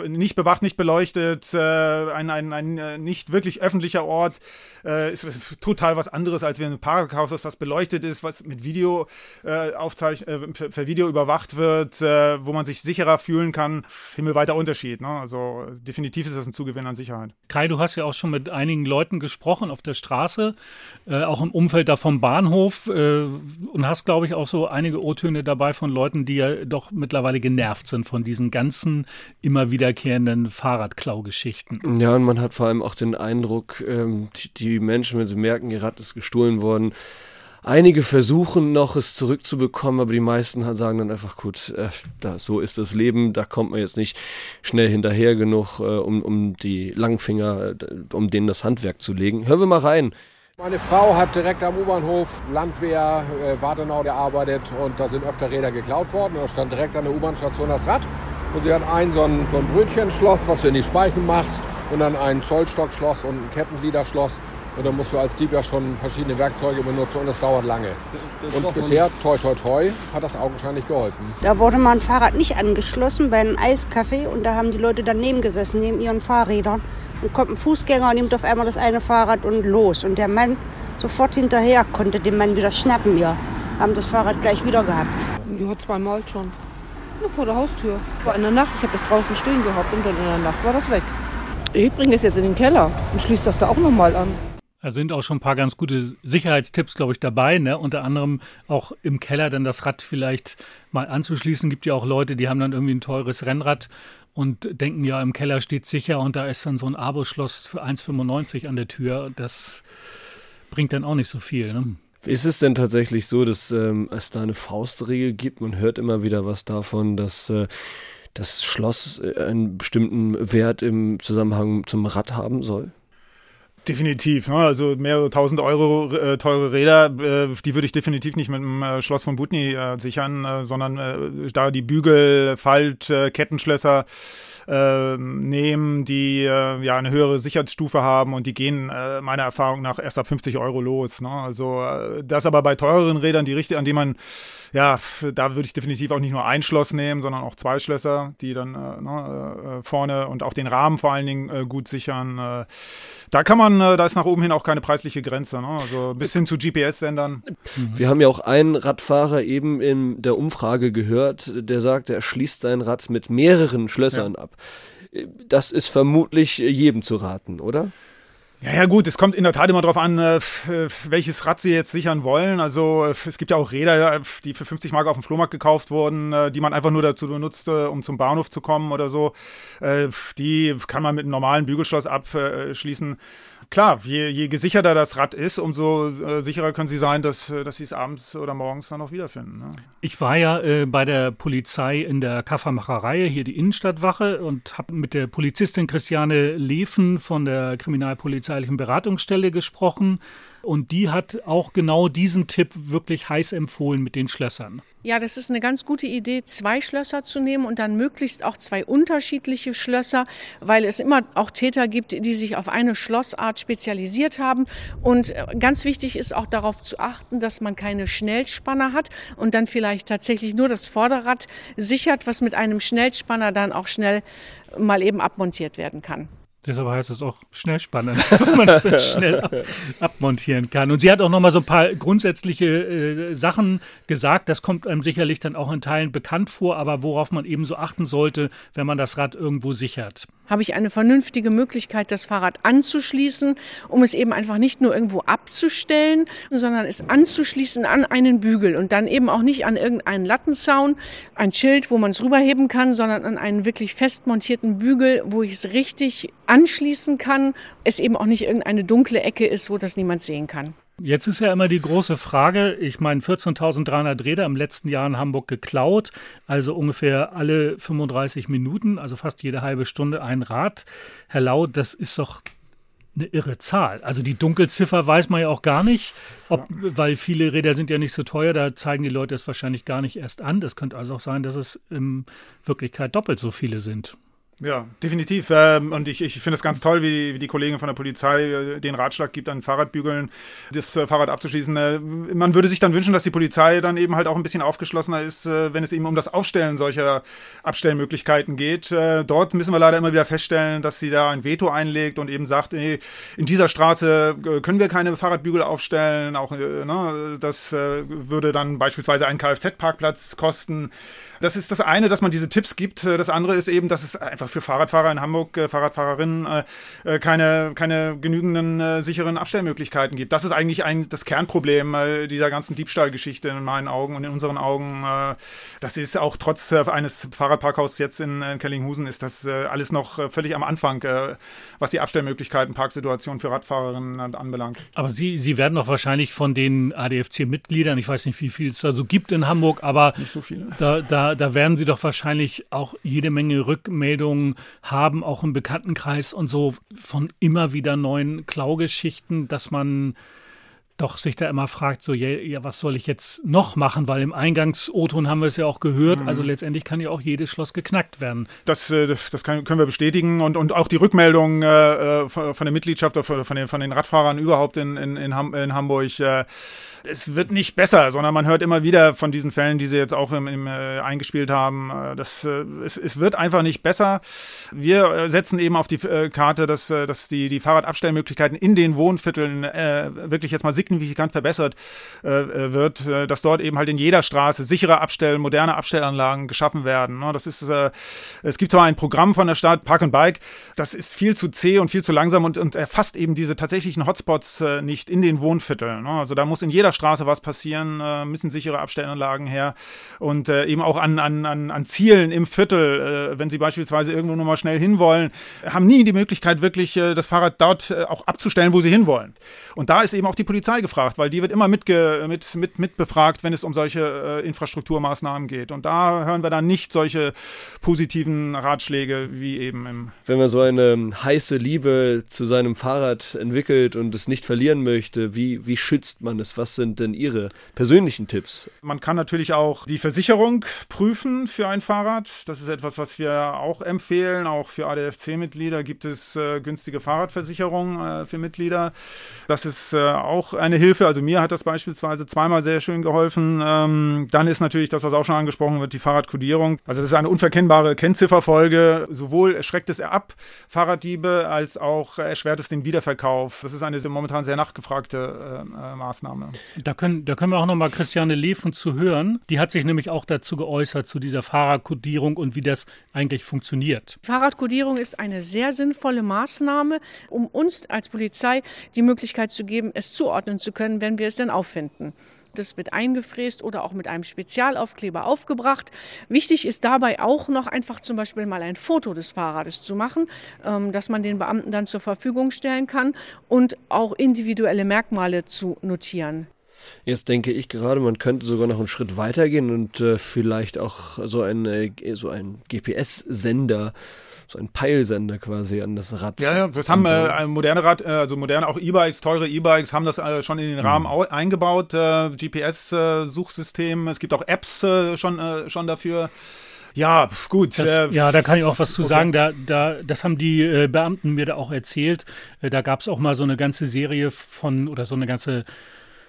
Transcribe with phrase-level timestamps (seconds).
[0.09, 4.41] nicht bewacht, nicht beleuchtet, äh, ein, ein, ein äh, nicht wirklich öffentlicher Ort
[4.85, 5.27] äh, ist
[5.61, 9.07] total was anderes, als wenn ein Parkhaus ist, was beleuchtet ist, was mit Video
[9.45, 13.87] äh, aufzeich äh, per Video überwacht wird, äh, wo man sich sicherer fühlen kann.
[14.15, 15.01] Himmelweiter Unterschied.
[15.01, 15.09] Ne?
[15.09, 17.35] Also definitiv ist das ein Zugewinn an Sicherheit.
[17.49, 21.43] Kai, du hast ja auch schon mit einigen Leuten gesprochen auf der Straße, äh, auch
[21.43, 25.73] im Umfeld da vom Bahnhof äh, und hast, glaube ich, auch so einige O-Töne dabei
[25.73, 29.07] von Leuten, die ja doch mittlerweile genervt sind von diesen ganzen
[29.43, 32.01] immer wiederkehrenden Fahrradklau-Geschichten.
[32.01, 35.37] Ja, und man hat vor allem auch den Eindruck, ähm, die die Menschen, wenn sie
[35.37, 36.93] merken, ihr Rad ist gestohlen worden,
[37.67, 41.89] Einige versuchen noch, es zurückzubekommen, aber die meisten sagen dann einfach, gut, äh,
[42.21, 44.19] da, so ist das Leben, da kommt man jetzt nicht
[44.61, 47.75] schnell hinterher genug, äh, um, um die Langfinger, äh,
[48.13, 49.47] um denen das Handwerk zu legen.
[49.47, 50.15] Hören wir mal rein.
[50.59, 55.73] Meine Frau hat direkt am U-Bahnhof Landwehr, äh, Wartenau gearbeitet und da sind öfter Räder
[55.73, 56.35] geklaut worden.
[56.35, 58.03] Da stand direkt an der U-Bahn-Station das Rad
[58.55, 61.63] und sie hat ein so ein, so ein Brötchenschloss, was du in die Speichen machst
[61.91, 64.39] und dann ein Zollstockschloss und ein Kettengliederschloss
[64.77, 67.89] und dann musst du als Dieb ja schon verschiedene Werkzeuge benutzen und es dauert lange.
[68.55, 71.25] Und bisher, toi toi toi, hat das augenscheinlich geholfen.
[71.43, 75.41] Da wurde mein Fahrrad nicht angeschlossen bei einem Eiscafé und da haben die Leute daneben
[75.41, 76.81] gesessen, neben ihren Fahrrädern.
[77.23, 80.05] Und kommt ein Fußgänger und nimmt auf einmal das eine Fahrrad und los.
[80.05, 80.57] Und der Mann
[80.97, 83.37] sofort hinterher konnte den Mann wieder schnappen, ja.
[83.79, 85.25] Haben das Fahrrad gleich wieder gehabt.
[85.59, 86.51] Ja, zweimal schon.
[87.21, 87.97] Nur vor der Haustür.
[88.25, 90.65] War in der Nacht, ich habe das draußen stehen gehabt und dann in der Nacht
[90.65, 91.03] war das weg.
[91.73, 94.29] Ich bringe es jetzt in den Keller und schließe das da auch nochmal an.
[94.85, 97.57] Da sind auch schon ein paar ganz gute Sicherheitstipps, glaube ich, dabei.
[97.57, 97.79] Ne?
[97.79, 101.71] Unter anderem auch im Keller dann das Rad vielleicht mal anzuschließen.
[101.71, 103.89] Gibt ja auch Leute, die haben dann irgendwie ein teures Rennrad
[104.35, 107.83] und denken, ja, im Keller steht sicher und da ist dann so ein Abo-Schloss für
[107.83, 109.31] 1,95 an der Tür.
[109.35, 109.85] Das
[110.71, 111.73] bringt dann auch nicht so viel.
[111.73, 111.97] Ne?
[112.27, 115.63] Ist es denn tatsächlich so, dass ähm, es da eine Faustregel gibt?
[115.63, 117.69] Man hört immer wieder was davon, dass äh,
[118.35, 122.93] das Schloss äh, einen bestimmten Wert im Zusammenhang zum Rad haben soll?
[123.87, 124.49] Definitiv.
[124.49, 124.57] Ne?
[124.57, 128.83] Also mehrere tausend Euro äh, teure Räder, äh, die würde ich definitiv nicht mit dem
[128.83, 134.07] äh, Schloss von Butni äh, sichern, äh, sondern äh, da die Bügel, Falt, Kettenschlösser
[134.67, 140.19] ähm, nehmen, die ja eine höhere Sicherheitsstufe haben und die gehen meiner Erfahrung nach erst
[140.19, 141.21] ab 50 Euro los.
[141.21, 141.29] Ne?
[141.29, 141.83] Also
[142.25, 144.17] das aber bei teureren Rädern, die richtig, an die man
[144.75, 144.99] ja,
[145.33, 148.55] da würde ich definitiv auch nicht nur ein Schloss nehmen, sondern auch zwei Schlösser, die
[148.55, 152.39] dann äh, ne, äh, vorne und auch den Rahmen vor allen Dingen äh, gut sichern.
[152.39, 152.65] Äh,
[153.31, 155.61] da kann man, äh, da ist nach oben hin auch keine preisliche Grenze.
[155.61, 155.69] Ne?
[155.69, 157.45] Also bis hin zu GPS-Sendern.
[157.95, 162.63] Wir haben ja auch einen Radfahrer eben in der Umfrage gehört, der sagt, er schließt
[162.63, 164.43] sein Rad mit mehreren Schlössern ja.
[164.43, 164.57] ab.
[165.47, 167.93] Das ist vermutlich jedem zu raten, oder?
[168.65, 171.61] Ja, ja, gut, es kommt in der Tat immer darauf an, äh, äh, welches Rad
[171.61, 172.61] sie jetzt sichern wollen.
[172.61, 175.91] Also äh, es gibt ja auch Räder, die für 50 Mark auf dem Flohmarkt gekauft
[175.91, 179.35] wurden, die man einfach nur dazu benutzt, um zum Bahnhof zu kommen oder so.
[180.39, 183.19] Die kann man mit einem normalen Bügelschloss abschließen
[183.71, 187.65] klar, je, je gesicherter das Rad ist, umso äh, sicherer können sie sein, dass, äh,
[187.65, 189.59] dass sie es abends oder morgens dann auch wiederfinden.
[189.59, 189.69] Ne?
[190.01, 194.95] Ich war ja äh, bei der Polizei in der Kaffermacherei, hier die Innenstadtwache, und habe
[194.95, 200.21] mit der Polizistin Christiane Lefen von der Kriminalpolizeilichen Beratungsstelle gesprochen.
[200.65, 204.83] Und die hat auch genau diesen Tipp wirklich heiß empfohlen mit den Schlössern.
[205.07, 208.57] Ja, das ist eine ganz gute Idee, zwei Schlösser zu nehmen und dann möglichst auch
[208.57, 210.27] zwei unterschiedliche Schlösser,
[210.61, 214.65] weil es immer auch Täter gibt, die sich auf eine Schlossart spezialisiert haben.
[215.03, 219.53] Und äh, ganz wichtig ist auch darauf zu achten, dass man keine Schnellspanner hat und
[219.53, 224.23] dann vielleicht tatsächlich nur das Vorderrad sichert, was mit einem Schnellspanner dann auch schnell
[224.79, 226.29] mal eben abmontiert werden kann.
[226.67, 229.53] Deshalb heißt es auch schnell spannend, wenn man das dann schnell ab,
[230.01, 230.91] abmontieren kann.
[230.91, 234.49] Und sie hat auch noch mal so ein paar grundsätzliche äh, Sachen gesagt.
[234.49, 237.77] Das kommt einem sicherlich dann auch in Teilen bekannt vor, aber worauf man eben so
[237.77, 240.27] achten sollte, wenn man das Rad irgendwo sichert.
[240.47, 243.57] Habe ich eine vernünftige Möglichkeit, das Fahrrad anzuschließen,
[243.89, 248.93] um es eben einfach nicht nur irgendwo abzustellen, sondern es anzuschließen an einen Bügel und
[248.93, 250.97] dann eben auch nicht an irgendeinen Lattenzaun,
[251.35, 255.43] ein Schild, wo man es rüberheben kann, sondern an einen wirklich fest montierten Bügel, wo
[255.43, 259.97] ich es richtig anschließen kann, es eben auch nicht irgendeine dunkle Ecke ist, wo das
[259.97, 260.75] niemand sehen kann.
[261.03, 265.17] Jetzt ist ja immer die große Frage, ich meine 14.300 Räder im letzten Jahr in
[265.17, 266.13] Hamburg geklaut,
[266.47, 270.85] also ungefähr alle 35 Minuten, also fast jede halbe Stunde ein Rad.
[271.27, 272.43] Herr Lau, das ist doch
[273.17, 274.03] eine irre Zahl.
[274.05, 276.15] Also die Dunkelziffer weiß man ja auch gar nicht,
[276.49, 279.85] ob, weil viele Räder sind ja nicht so teuer, da zeigen die Leute es wahrscheinlich
[279.85, 280.61] gar nicht erst an.
[280.61, 282.25] Das könnte also auch sein, dass es in
[282.65, 284.17] Wirklichkeit doppelt so viele sind.
[284.61, 285.49] Ja, definitiv.
[285.51, 288.45] Ähm, und ich, ich finde es ganz toll, wie, wie die Kollegin von der Polizei
[288.45, 290.31] äh, den Ratschlag gibt, an Fahrradbügeln
[290.73, 291.77] das äh, Fahrrad abzuschließen.
[291.77, 294.63] Äh, man würde sich dann wünschen, dass die Polizei dann eben halt auch ein bisschen
[294.63, 297.23] aufgeschlossener ist, wenn es eben um das Aufstellen solcher
[297.63, 298.91] Abstellmöglichkeiten geht.
[298.91, 302.47] Dort müssen wir leider immer wieder feststellen, dass sie da ein Veto einlegt und eben
[302.47, 302.99] sagt, nee,
[303.37, 306.37] in dieser Straße können wir keine Fahrradbügel aufstellen.
[306.37, 310.91] Auch ne, das würde dann beispielsweise einen Kfz-Parkplatz kosten.
[311.45, 313.05] Das ist das eine, dass man diese Tipps gibt.
[313.05, 316.65] Das andere ist eben, dass es einfach für Fahrradfahrer in Hamburg, äh, Fahrradfahrerinnen, äh,
[317.05, 320.33] äh, keine, keine genügenden äh, sicheren Abstellmöglichkeiten gibt.
[320.33, 324.31] Das ist eigentlich ein, das Kernproblem äh, dieser ganzen Diebstahlgeschichte in meinen Augen und in
[324.31, 325.05] unseren Augen.
[325.05, 325.35] Äh,
[325.81, 330.55] das ist auch trotz eines Fahrradparkhauses jetzt in, in Kellinghusen ist das alles noch völlig
[330.55, 331.05] am Anfang,
[331.79, 334.79] was die Abstellmöglichkeiten, Parksituation für Radfahrerinnen anbelangt.
[334.95, 338.81] Aber Sie, Sie werden doch wahrscheinlich von den ADFC-Mitgliedern, ich weiß nicht, wie viel es
[338.81, 340.69] da so gibt in Hamburg, aber nicht so viele.
[340.79, 346.33] Da, da, da werden Sie doch wahrscheinlich auch jede Menge Rückmeldungen haben, auch im Bekanntenkreis
[346.33, 350.15] und so von immer wieder neuen Klaugeschichten, dass man
[350.97, 354.07] doch sich da immer fragt, so, ja, ja, was soll ich jetzt noch machen?
[354.07, 356.21] Weil im Eingangs-O-Ton haben wir es ja auch gehört.
[356.21, 356.29] Mhm.
[356.29, 358.49] Also letztendlich kann ja auch jedes Schloss geknackt werden.
[358.65, 360.41] Das, äh, das kann, können wir bestätigen.
[360.41, 364.39] Und, und auch die Rückmeldung äh, äh von der Mitgliedschaft, von den, von den Radfahrern
[364.39, 366.45] überhaupt in, in, in, Hamburg, äh,
[367.07, 370.15] es wird nicht besser, sondern man hört immer wieder von diesen Fällen, die sie jetzt
[370.15, 371.91] auch im, im äh, eingespielt haben.
[371.91, 374.21] Äh, das, es, es wird einfach nicht besser.
[374.71, 380.53] Wir setzen eben auf die Karte, dass, dass die, die Fahrradabstellmöglichkeiten in den Wohnvierteln wirklich
[380.53, 381.75] jetzt mal signifikant verbessert
[382.23, 382.29] äh,
[382.73, 387.19] wird, äh, dass dort eben halt in jeder Straße sichere Abstellen, moderne Abstellanlagen geschaffen werden.
[387.19, 387.33] Ne?
[387.33, 387.91] Das ist, äh,
[388.43, 390.41] es gibt zwar ein Programm von der Stadt, Park and Bike,
[390.77, 394.07] das ist viel zu zäh und viel zu langsam und, und erfasst eben diese tatsächlichen
[394.07, 396.03] Hotspots äh, nicht in den Wohnvierteln.
[396.03, 396.11] Ne?
[396.11, 399.75] Also da muss in jeder Straße was passieren, äh, müssen sichere Abstellanlagen her
[400.19, 404.13] und äh, eben auch an, an, an, an Zielen im Viertel, äh, wenn sie beispielsweise
[404.13, 405.31] irgendwo nur mal schnell hinwollen,
[405.67, 409.35] haben nie die Möglichkeit wirklich äh, das Fahrrad dort äh, auch abzustellen, wo sie hinwollen.
[409.75, 412.79] Und da ist eben auch die Polizei gefragt, weil die wird immer mitge mit, mit,
[412.79, 415.73] mit befragt, wenn es um solche äh, Infrastrukturmaßnahmen geht.
[415.73, 417.33] Und da hören wir dann nicht solche
[417.81, 420.13] positiven Ratschläge wie eben im.
[420.27, 425.35] Wenn man so eine heiße Liebe zu seinem Fahrrad entwickelt und es nicht verlieren möchte,
[425.35, 426.57] wie, wie schützt man es?
[426.59, 428.71] Was sind denn Ihre persönlichen Tipps?
[428.83, 432.31] Man kann natürlich auch die Versicherung prüfen für ein Fahrrad.
[432.47, 434.47] Das ist etwas, was wir auch empfehlen.
[434.47, 438.93] Auch für ADFC-Mitglieder gibt es äh, günstige Fahrradversicherungen äh, für Mitglieder.
[439.47, 441.07] Das ist äh, auch eine Hilfe.
[441.07, 443.63] Also mir hat das beispielsweise zweimal sehr schön geholfen.
[443.65, 446.79] Ähm, dann ist natürlich das, was auch schon angesprochen wird, die Fahrradkodierung.
[446.87, 449.07] Also das ist eine unverkennbare Kennzifferfolge.
[449.11, 450.35] Sowohl erschreckt es ab
[450.69, 453.61] Fahrraddiebe als auch erschwert es den Wiederverkauf.
[453.63, 456.51] Das ist eine momentan sehr nachgefragte äh, äh Maßnahme.
[456.83, 459.41] Da können, da können wir auch nochmal Christiane Leven zu hören.
[459.51, 464.19] Die hat sich nämlich auch dazu geäußert, zu dieser Fahrradkodierung und wie das eigentlich funktioniert.
[464.23, 468.63] Fahrradkodierung ist eine sehr sinnvolle Maßnahme, um uns als Polizei
[468.97, 472.13] die Möglichkeit zu geben, es zuordnen zu können, wenn wir es denn auffinden.
[472.55, 475.91] Das wird eingefräst oder auch mit einem Spezialaufkleber aufgebracht.
[476.29, 480.29] Wichtig ist dabei auch noch einfach zum Beispiel mal ein Foto des Fahrrades zu machen,
[480.65, 483.15] ähm, dass man den Beamten dann zur Verfügung stellen kann
[483.49, 486.47] und auch individuelle Merkmale zu notieren.
[487.05, 491.19] Jetzt denke ich gerade, man könnte sogar noch einen Schritt weitergehen und äh, vielleicht auch
[491.25, 493.93] so ein, äh, so ein GPS-Sender
[494.47, 496.41] so ein Peilsender quasi an das Rad.
[496.41, 500.05] Ja, ja das haben äh, moderne Rad, äh, also moderne auch E-Bikes, teure E-Bikes haben
[500.05, 500.87] das äh, schon in den mhm.
[500.87, 501.27] Rahmen mhm.
[501.31, 501.95] eingebaut.
[501.95, 506.31] Äh, GPS-Suchsystem, es gibt auch Apps äh, schon, äh, schon dafür.
[506.95, 507.77] Ja, gut.
[507.77, 509.09] Das, ja, da kann ich auch was zu okay.
[509.09, 509.33] sagen.
[509.33, 512.25] Da, da, das haben die Beamten mir da auch erzählt.
[512.63, 515.65] Äh, da gab es auch mal so eine ganze Serie von oder so eine ganze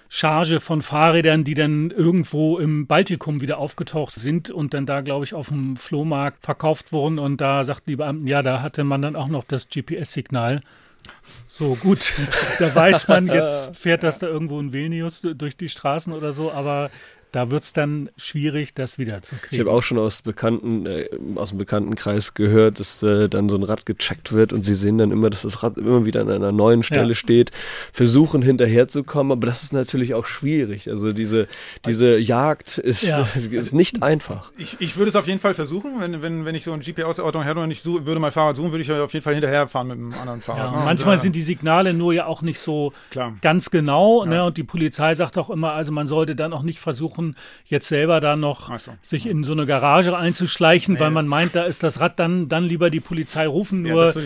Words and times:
Charge 0.08 0.60
von 0.60 0.82
Fahrrädern, 0.82 1.44
die 1.44 1.54
dann 1.54 1.90
irgendwo 1.90 2.58
im 2.58 2.86
Baltikum 2.86 3.40
wieder 3.40 3.58
aufgetaucht 3.58 4.14
sind 4.14 4.50
und 4.50 4.74
dann 4.74 4.86
da, 4.86 5.00
glaube 5.00 5.24
ich, 5.24 5.34
auf 5.34 5.48
dem 5.48 5.76
Flohmarkt 5.76 6.44
verkauft 6.44 6.92
wurden. 6.92 7.18
Und 7.18 7.40
da 7.40 7.64
sagten 7.64 7.90
die 7.90 7.96
Beamten, 7.96 8.26
ja, 8.26 8.42
da 8.42 8.62
hatte 8.62 8.84
man 8.84 9.02
dann 9.02 9.16
auch 9.16 9.28
noch 9.28 9.44
das 9.44 9.68
GPS-Signal. 9.68 10.60
So, 11.48 11.74
gut, 11.76 12.14
da 12.58 12.74
weiß 12.74 13.08
man, 13.08 13.26
jetzt 13.26 13.76
fährt 13.76 14.02
das 14.02 14.18
da 14.18 14.26
irgendwo 14.26 14.60
in 14.60 14.72
Vilnius 14.72 15.22
durch 15.22 15.56
die 15.56 15.68
Straßen 15.68 16.12
oder 16.12 16.32
so, 16.32 16.52
aber 16.52 16.90
da 17.36 17.50
wird 17.50 17.64
es 17.64 17.74
dann 17.74 18.08
schwierig, 18.16 18.72
das 18.72 18.98
wiederzukriegen. 18.98 19.48
Ich 19.50 19.60
habe 19.60 19.70
auch 19.70 19.82
schon 19.82 19.98
aus, 19.98 20.22
Bekannten, 20.22 20.86
äh, 20.86 21.06
aus 21.34 21.50
dem 21.50 21.58
Bekanntenkreis 21.58 22.32
gehört, 22.32 22.80
dass 22.80 23.02
äh, 23.02 23.28
dann 23.28 23.50
so 23.50 23.56
ein 23.56 23.62
Rad 23.62 23.84
gecheckt 23.84 24.32
wird 24.32 24.54
und 24.54 24.62
sie 24.62 24.74
sehen 24.74 24.96
dann 24.96 25.10
immer, 25.10 25.28
dass 25.28 25.42
das 25.42 25.62
Rad 25.62 25.76
immer 25.76 26.06
wieder 26.06 26.22
an 26.22 26.30
einer 26.30 26.50
neuen 26.50 26.82
Stelle 26.82 27.08
ja. 27.08 27.14
steht, 27.14 27.52
versuchen 27.92 28.40
hinterherzukommen, 28.40 29.32
aber 29.32 29.46
das 29.46 29.64
ist 29.64 29.74
natürlich 29.74 30.14
auch 30.14 30.24
schwierig. 30.24 30.88
Also 30.88 31.12
diese, 31.12 31.46
diese 31.84 32.16
Jagd 32.16 32.78
ist, 32.78 33.02
ja. 33.02 33.28
ist 33.50 33.74
nicht 33.74 34.02
einfach. 34.02 34.50
Ich, 34.56 34.76
ich 34.78 34.96
würde 34.96 35.10
es 35.10 35.16
auf 35.16 35.26
jeden 35.26 35.40
Fall 35.40 35.52
versuchen, 35.52 36.00
wenn, 36.00 36.22
wenn, 36.22 36.46
wenn 36.46 36.54
ich 36.54 36.64
so 36.64 36.72
ein 36.72 36.80
GPS-Auto 36.80 37.42
hätte 37.42 37.60
und 37.60 37.70
ich 37.70 37.82
so, 37.82 38.06
würde 38.06 38.18
mein 38.18 38.32
Fahrrad 38.32 38.56
suchen, 38.56 38.72
würde 38.72 38.80
ich 38.80 38.90
auf 38.90 39.12
jeden 39.12 39.24
Fall 39.24 39.34
hinterherfahren 39.34 39.88
mit 39.88 39.98
einem 39.98 40.14
anderen 40.14 40.40
Fahrrad. 40.40 40.72
Ja, 40.72 40.84
manchmal 40.86 41.16
und, 41.16 41.20
äh, 41.20 41.22
sind 41.22 41.36
die 41.36 41.42
Signale 41.42 41.92
nur 41.92 42.14
ja 42.14 42.24
auch 42.24 42.40
nicht 42.40 42.60
so 42.60 42.94
klar. 43.10 43.36
ganz 43.42 43.70
genau. 43.70 44.24
Ne? 44.24 44.42
Und 44.42 44.56
die 44.56 44.64
Polizei 44.64 45.14
sagt 45.14 45.36
auch 45.36 45.50
immer, 45.50 45.72
also 45.72 45.92
man 45.92 46.06
sollte 46.06 46.34
dann 46.34 46.54
auch 46.54 46.62
nicht 46.62 46.80
versuchen, 46.80 47.25
jetzt 47.64 47.88
selber 47.88 48.20
da 48.20 48.36
noch 48.36 48.76
so. 48.78 48.92
sich 49.02 49.26
in 49.26 49.42
so 49.42 49.52
eine 49.52 49.66
Garage 49.66 50.16
einzuschleichen, 50.16 50.94
nee. 50.94 51.00
weil 51.00 51.10
man 51.10 51.26
meint, 51.26 51.54
da 51.54 51.64
ist 51.64 51.82
das 51.82 52.00
Rad, 52.00 52.18
dann, 52.20 52.48
dann 52.48 52.64
lieber 52.64 52.90
die 52.90 53.00
Polizei 53.00 53.46
rufen. 53.46 53.82
Nur 53.82 54.06
ja, 54.06 54.20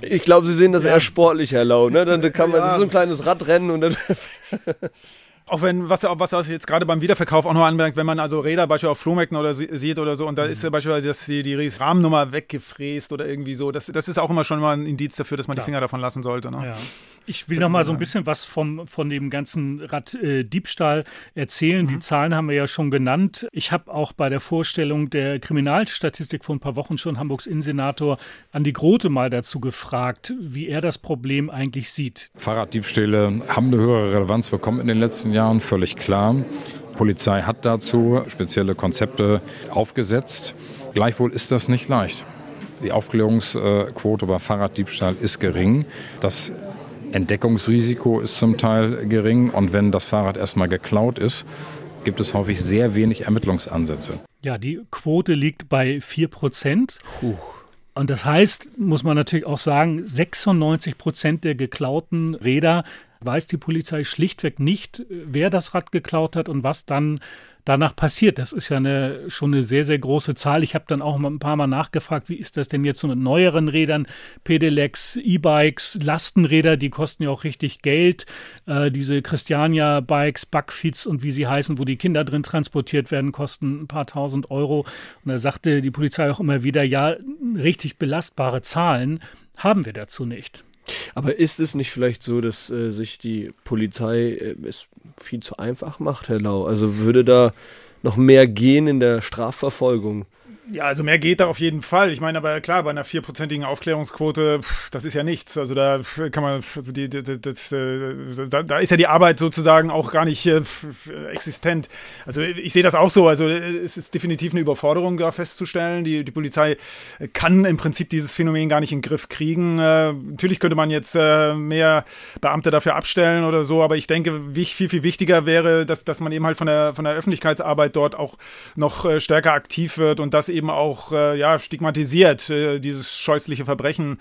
ich, 0.00 0.12
ich 0.12 0.22
glaube, 0.22 0.46
Sie 0.46 0.54
sehen 0.54 0.72
das 0.72 0.84
eher 0.84 1.00
sportlich, 1.00 1.52
Herr 1.52 1.64
Lau. 1.64 1.88
Ne? 1.88 2.04
Dann 2.04 2.20
kann 2.32 2.50
man, 2.50 2.60
das 2.60 2.72
ist 2.72 2.76
so 2.76 2.82
ein 2.82 2.90
kleines 2.90 3.24
Radrennen 3.24 3.70
und 3.70 3.80
dann 3.80 3.96
auch 5.46 5.62
wenn, 5.62 5.88
was, 5.88 6.02
was, 6.02 6.32
was 6.32 6.48
jetzt 6.48 6.66
gerade 6.66 6.86
beim 6.86 7.00
Wiederverkauf 7.00 7.44
auch 7.44 7.52
noch 7.52 7.64
anmerkt, 7.64 7.96
wenn 7.96 8.06
man 8.06 8.18
also 8.18 8.40
Räder 8.40 8.66
beispielsweise 8.66 8.92
auf 8.92 8.98
Flohmärkten 8.98 9.36
oder 9.36 9.54
sieht 9.54 9.98
oder 9.98 10.16
so 10.16 10.26
und 10.26 10.36
da 10.36 10.44
mhm. 10.44 10.52
ist 10.52 10.62
ja 10.62 10.70
beispielsweise 10.70 11.08
dass 11.08 11.26
die, 11.26 11.42
die 11.42 11.54
Rahmennummer 11.54 12.32
weggefräst 12.32 13.12
oder 13.12 13.26
irgendwie 13.26 13.54
so, 13.54 13.70
das, 13.70 13.86
das 13.86 14.08
ist 14.08 14.18
auch 14.18 14.30
immer 14.30 14.44
schon 14.44 14.60
mal 14.60 14.76
ein 14.76 14.86
Indiz 14.86 15.16
dafür, 15.16 15.36
dass 15.36 15.48
man 15.48 15.56
ja. 15.56 15.62
die 15.62 15.64
Finger 15.64 15.80
davon 15.80 16.00
lassen 16.00 16.22
sollte. 16.22 16.50
Ne? 16.50 16.68
Ja. 16.68 16.76
Ich 17.26 17.48
will 17.48 17.58
noch 17.58 17.70
mal 17.70 17.84
so 17.84 17.92
ein 17.92 17.98
bisschen 17.98 18.26
was 18.26 18.44
vom, 18.44 18.86
von 18.86 19.08
dem 19.08 19.30
ganzen 19.30 19.80
Raddiebstahl 19.80 21.00
äh, 21.34 21.40
erzählen. 21.40 21.86
Mhm. 21.86 21.88
Die 21.88 21.98
Zahlen 22.00 22.34
haben 22.34 22.48
wir 22.48 22.54
ja 22.54 22.66
schon 22.66 22.90
genannt. 22.90 23.46
Ich 23.50 23.72
habe 23.72 23.92
auch 23.92 24.12
bei 24.12 24.28
der 24.28 24.40
Vorstellung 24.40 25.08
der 25.08 25.38
Kriminalstatistik 25.38 26.44
vor 26.44 26.54
ein 26.54 26.60
paar 26.60 26.76
Wochen 26.76 26.98
schon 26.98 27.18
Hamburgs 27.18 27.46
Innensenator 27.46 28.18
Andi 28.52 28.72
Grote 28.72 29.08
mal 29.08 29.30
dazu 29.30 29.58
gefragt, 29.58 30.34
wie 30.38 30.68
er 30.68 30.82
das 30.82 30.98
Problem 30.98 31.48
eigentlich 31.48 31.90
sieht. 31.90 32.30
Fahrraddiebstähle 32.36 33.42
haben 33.48 33.68
eine 33.68 33.76
höhere 33.76 34.12
Relevanz 34.12 34.50
bekommen 34.50 34.80
in 34.80 34.86
den 34.86 34.98
letzten 34.98 35.32
Jahren, 35.34 35.60
völlig 35.60 35.96
klar. 35.96 36.34
Die 36.34 36.96
Polizei 36.96 37.42
hat 37.42 37.66
dazu 37.66 38.22
spezielle 38.28 38.74
Konzepte 38.74 39.40
aufgesetzt. 39.70 40.54
Gleichwohl 40.94 41.32
ist 41.32 41.50
das 41.50 41.68
nicht 41.68 41.88
leicht. 41.88 42.24
Die 42.82 42.92
Aufklärungsquote 42.92 44.26
bei 44.26 44.38
Fahrraddiebstahl 44.38 45.16
ist 45.20 45.40
gering. 45.40 45.84
Das 46.20 46.52
Entdeckungsrisiko 47.12 48.20
ist 48.20 48.38
zum 48.38 48.56
Teil 48.58 49.06
gering 49.06 49.50
und 49.50 49.72
wenn 49.72 49.92
das 49.92 50.04
Fahrrad 50.04 50.36
erstmal 50.36 50.68
geklaut 50.68 51.18
ist, 51.18 51.46
gibt 52.04 52.20
es 52.20 52.34
häufig 52.34 52.60
sehr 52.60 52.94
wenig 52.94 53.22
Ermittlungsansätze. 53.22 54.18
Ja, 54.42 54.58
die 54.58 54.80
Quote 54.90 55.34
liegt 55.34 55.68
bei 55.68 56.00
4 56.00 56.28
Prozent. 56.28 56.98
Und 57.94 58.10
das 58.10 58.24
heißt, 58.24 58.78
muss 58.78 59.04
man 59.04 59.16
natürlich 59.16 59.46
auch 59.46 59.58
sagen, 59.58 60.04
96 60.04 60.98
Prozent 60.98 61.44
der 61.44 61.54
geklauten 61.54 62.34
Räder 62.34 62.84
weiß 63.24 63.46
die 63.46 63.56
Polizei 63.56 64.04
schlichtweg 64.04 64.60
nicht, 64.60 65.04
wer 65.08 65.50
das 65.50 65.74
Rad 65.74 65.92
geklaut 65.92 66.36
hat 66.36 66.48
und 66.48 66.62
was 66.62 66.86
dann 66.86 67.20
danach 67.64 67.96
passiert. 67.96 68.38
Das 68.38 68.52
ist 68.52 68.68
ja 68.68 68.76
eine, 68.76 69.30
schon 69.30 69.52
eine 69.52 69.62
sehr, 69.62 69.84
sehr 69.84 69.98
große 69.98 70.34
Zahl. 70.34 70.62
Ich 70.62 70.74
habe 70.74 70.84
dann 70.86 71.02
auch 71.02 71.18
ein 71.18 71.38
paar 71.38 71.56
Mal 71.56 71.66
nachgefragt, 71.66 72.28
wie 72.28 72.36
ist 72.36 72.56
das 72.56 72.68
denn 72.68 72.84
jetzt 72.84 73.00
so 73.00 73.08
mit 73.08 73.18
neueren 73.18 73.68
Rädern, 73.68 74.06
Pedelecs, 74.44 75.16
E-Bikes, 75.16 75.98
Lastenräder, 76.02 76.76
die 76.76 76.90
kosten 76.90 77.24
ja 77.24 77.30
auch 77.30 77.44
richtig 77.44 77.82
Geld. 77.82 78.26
Äh, 78.66 78.90
diese 78.90 79.22
Christiania-Bikes, 79.22 80.46
Buckfeeds 80.46 81.06
und 81.06 81.22
wie 81.22 81.32
sie 81.32 81.46
heißen, 81.46 81.78
wo 81.78 81.84
die 81.84 81.96
Kinder 81.96 82.24
drin 82.24 82.42
transportiert 82.42 83.10
werden, 83.10 83.32
kosten 83.32 83.82
ein 83.82 83.86
paar 83.88 84.06
tausend 84.06 84.50
Euro. 84.50 84.80
Und 85.24 85.32
da 85.32 85.38
sagte 85.38 85.80
die 85.80 85.90
Polizei 85.90 86.30
auch 86.30 86.40
immer 86.40 86.62
wieder, 86.62 86.82
ja, 86.82 87.16
richtig 87.56 87.98
belastbare 87.98 88.62
Zahlen 88.62 89.20
haben 89.56 89.86
wir 89.86 89.92
dazu 89.92 90.26
nicht. 90.26 90.64
Aber 91.14 91.36
ist 91.38 91.60
es 91.60 91.74
nicht 91.74 91.90
vielleicht 91.90 92.22
so, 92.22 92.40
dass 92.40 92.70
äh, 92.70 92.90
sich 92.90 93.18
die 93.18 93.50
Polizei 93.64 94.30
äh, 94.30 94.56
es 94.66 94.86
viel 95.20 95.40
zu 95.40 95.56
einfach 95.56 95.98
macht, 95.98 96.28
Herr 96.28 96.40
Lau? 96.40 96.64
Also 96.66 96.98
würde 96.98 97.24
da 97.24 97.52
noch 98.02 98.16
mehr 98.16 98.46
gehen 98.46 98.86
in 98.86 99.00
der 99.00 99.22
Strafverfolgung? 99.22 100.26
Ja, 100.72 100.84
also 100.84 101.04
mehr 101.04 101.18
geht 101.18 101.40
da 101.40 101.46
auf 101.46 101.60
jeden 101.60 101.82
Fall. 101.82 102.10
Ich 102.10 102.22
meine, 102.22 102.38
aber 102.38 102.58
klar, 102.62 102.82
bei 102.84 102.90
einer 102.90 103.04
vierprozentigen 103.04 103.64
Aufklärungsquote, 103.64 104.60
das 104.92 105.04
ist 105.04 105.12
ja 105.12 105.22
nichts. 105.22 105.58
Also 105.58 105.74
da 105.74 106.00
kann 106.32 106.42
man, 106.42 106.64
also 106.74 106.90
die, 106.90 107.10
die, 107.10 107.22
das, 107.22 107.70
äh, 107.70 108.14
da, 108.48 108.62
da, 108.62 108.78
ist 108.78 108.88
ja 108.88 108.96
die 108.96 109.06
Arbeit 109.06 109.38
sozusagen 109.38 109.90
auch 109.90 110.10
gar 110.10 110.24
nicht 110.24 110.46
äh, 110.46 110.62
existent. 111.30 111.90
Also 112.24 112.40
ich 112.40 112.72
sehe 112.72 112.82
das 112.82 112.94
auch 112.94 113.10
so. 113.10 113.28
Also 113.28 113.46
es 113.46 113.98
ist 113.98 114.14
definitiv 114.14 114.52
eine 114.52 114.60
Überforderung 114.60 115.18
da 115.18 115.32
festzustellen. 115.32 116.02
Die, 116.02 116.24
die 116.24 116.32
Polizei 116.32 116.78
kann 117.34 117.66
im 117.66 117.76
Prinzip 117.76 118.08
dieses 118.08 118.32
Phänomen 118.32 118.70
gar 118.70 118.80
nicht 118.80 118.92
in 118.92 119.02
den 119.02 119.08
Griff 119.08 119.28
kriegen. 119.28 119.78
Äh, 119.78 120.14
natürlich 120.14 120.60
könnte 120.60 120.76
man 120.76 120.88
jetzt 120.88 121.14
äh, 121.14 121.52
mehr 121.52 122.06
Beamte 122.40 122.70
dafür 122.70 122.94
abstellen 122.94 123.44
oder 123.44 123.64
so, 123.64 123.82
aber 123.82 123.96
ich 123.96 124.06
denke, 124.06 124.40
viel, 124.54 124.88
viel 124.88 125.02
wichtiger 125.02 125.44
wäre, 125.44 125.84
dass, 125.84 126.04
dass 126.04 126.20
man 126.20 126.32
eben 126.32 126.46
halt 126.46 126.56
von 126.56 126.68
der, 126.68 126.94
von 126.94 127.04
der 127.04 127.12
Öffentlichkeitsarbeit 127.12 127.94
dort 127.96 128.14
auch 128.14 128.38
noch 128.76 129.04
äh, 129.04 129.20
stärker 129.20 129.52
aktiv 129.52 129.98
wird 129.98 130.20
und 130.20 130.32
das 130.32 130.53
eben 130.54 130.70
auch 130.70 131.12
äh, 131.12 131.38
ja, 131.38 131.58
stigmatisiert, 131.58 132.48
äh, 132.50 132.78
dieses 132.78 133.12
scheußliche 133.12 133.64
Verbrechen. 133.64 134.18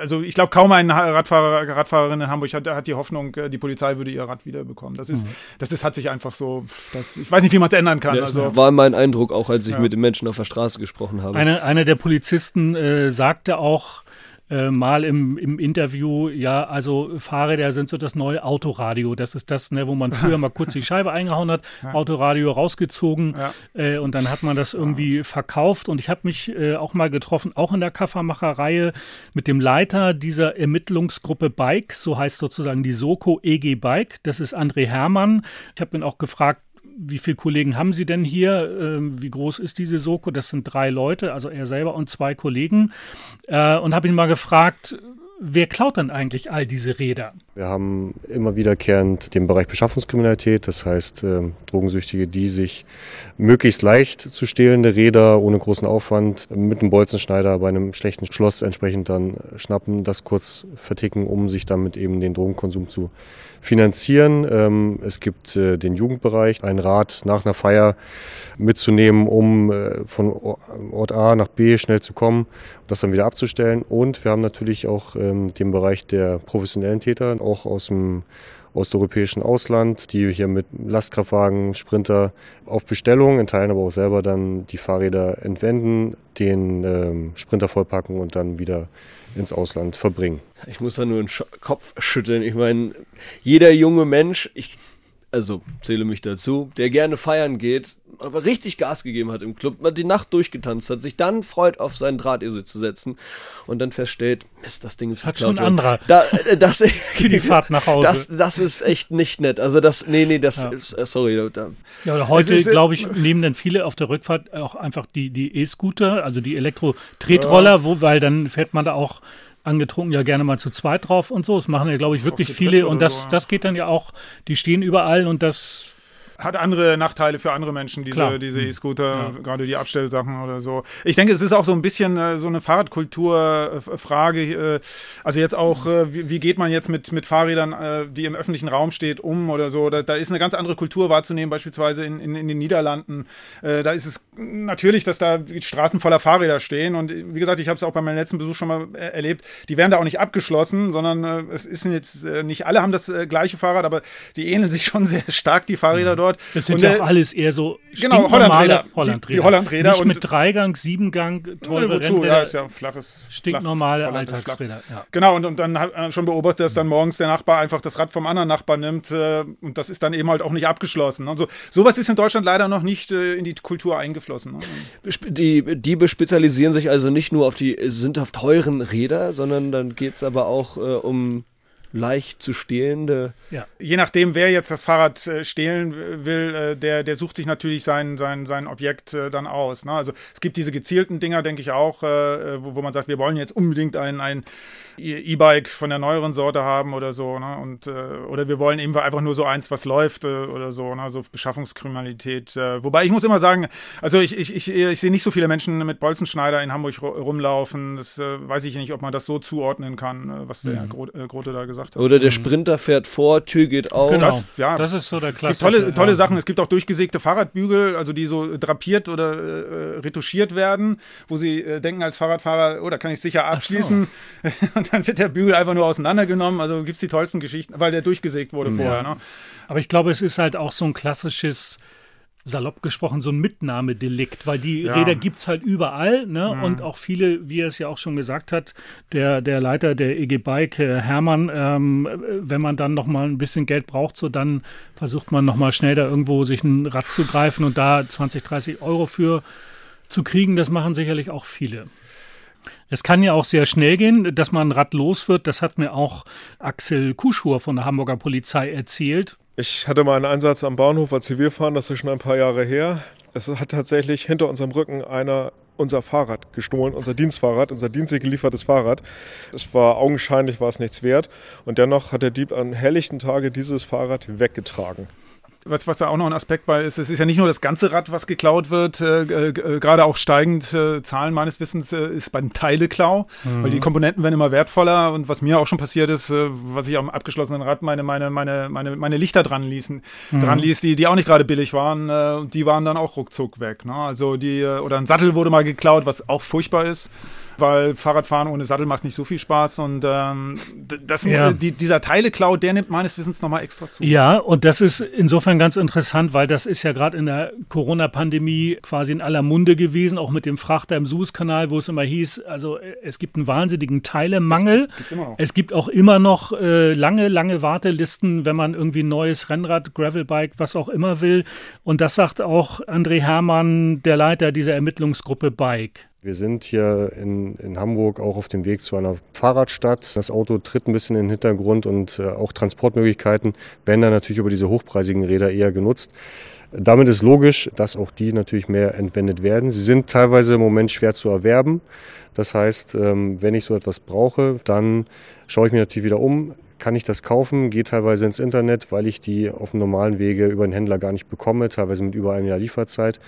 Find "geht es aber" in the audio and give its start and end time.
179.94-180.46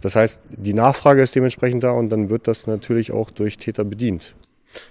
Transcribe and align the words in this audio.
Das 0.00 0.16
heißt, 0.16 0.42
die 0.50 0.74
Nachfrage 0.74 1.22
ist 1.22 1.34
dementsprechend 1.34 1.84
da 1.84 1.92
und 1.92 2.10
dann 2.10 2.30
wird 2.30 2.48
das 2.48 2.66
natürlich 2.66 3.12
auch 3.12 3.30
durch 3.30 3.58
Täter 3.58 3.84
bedient. 3.84 4.34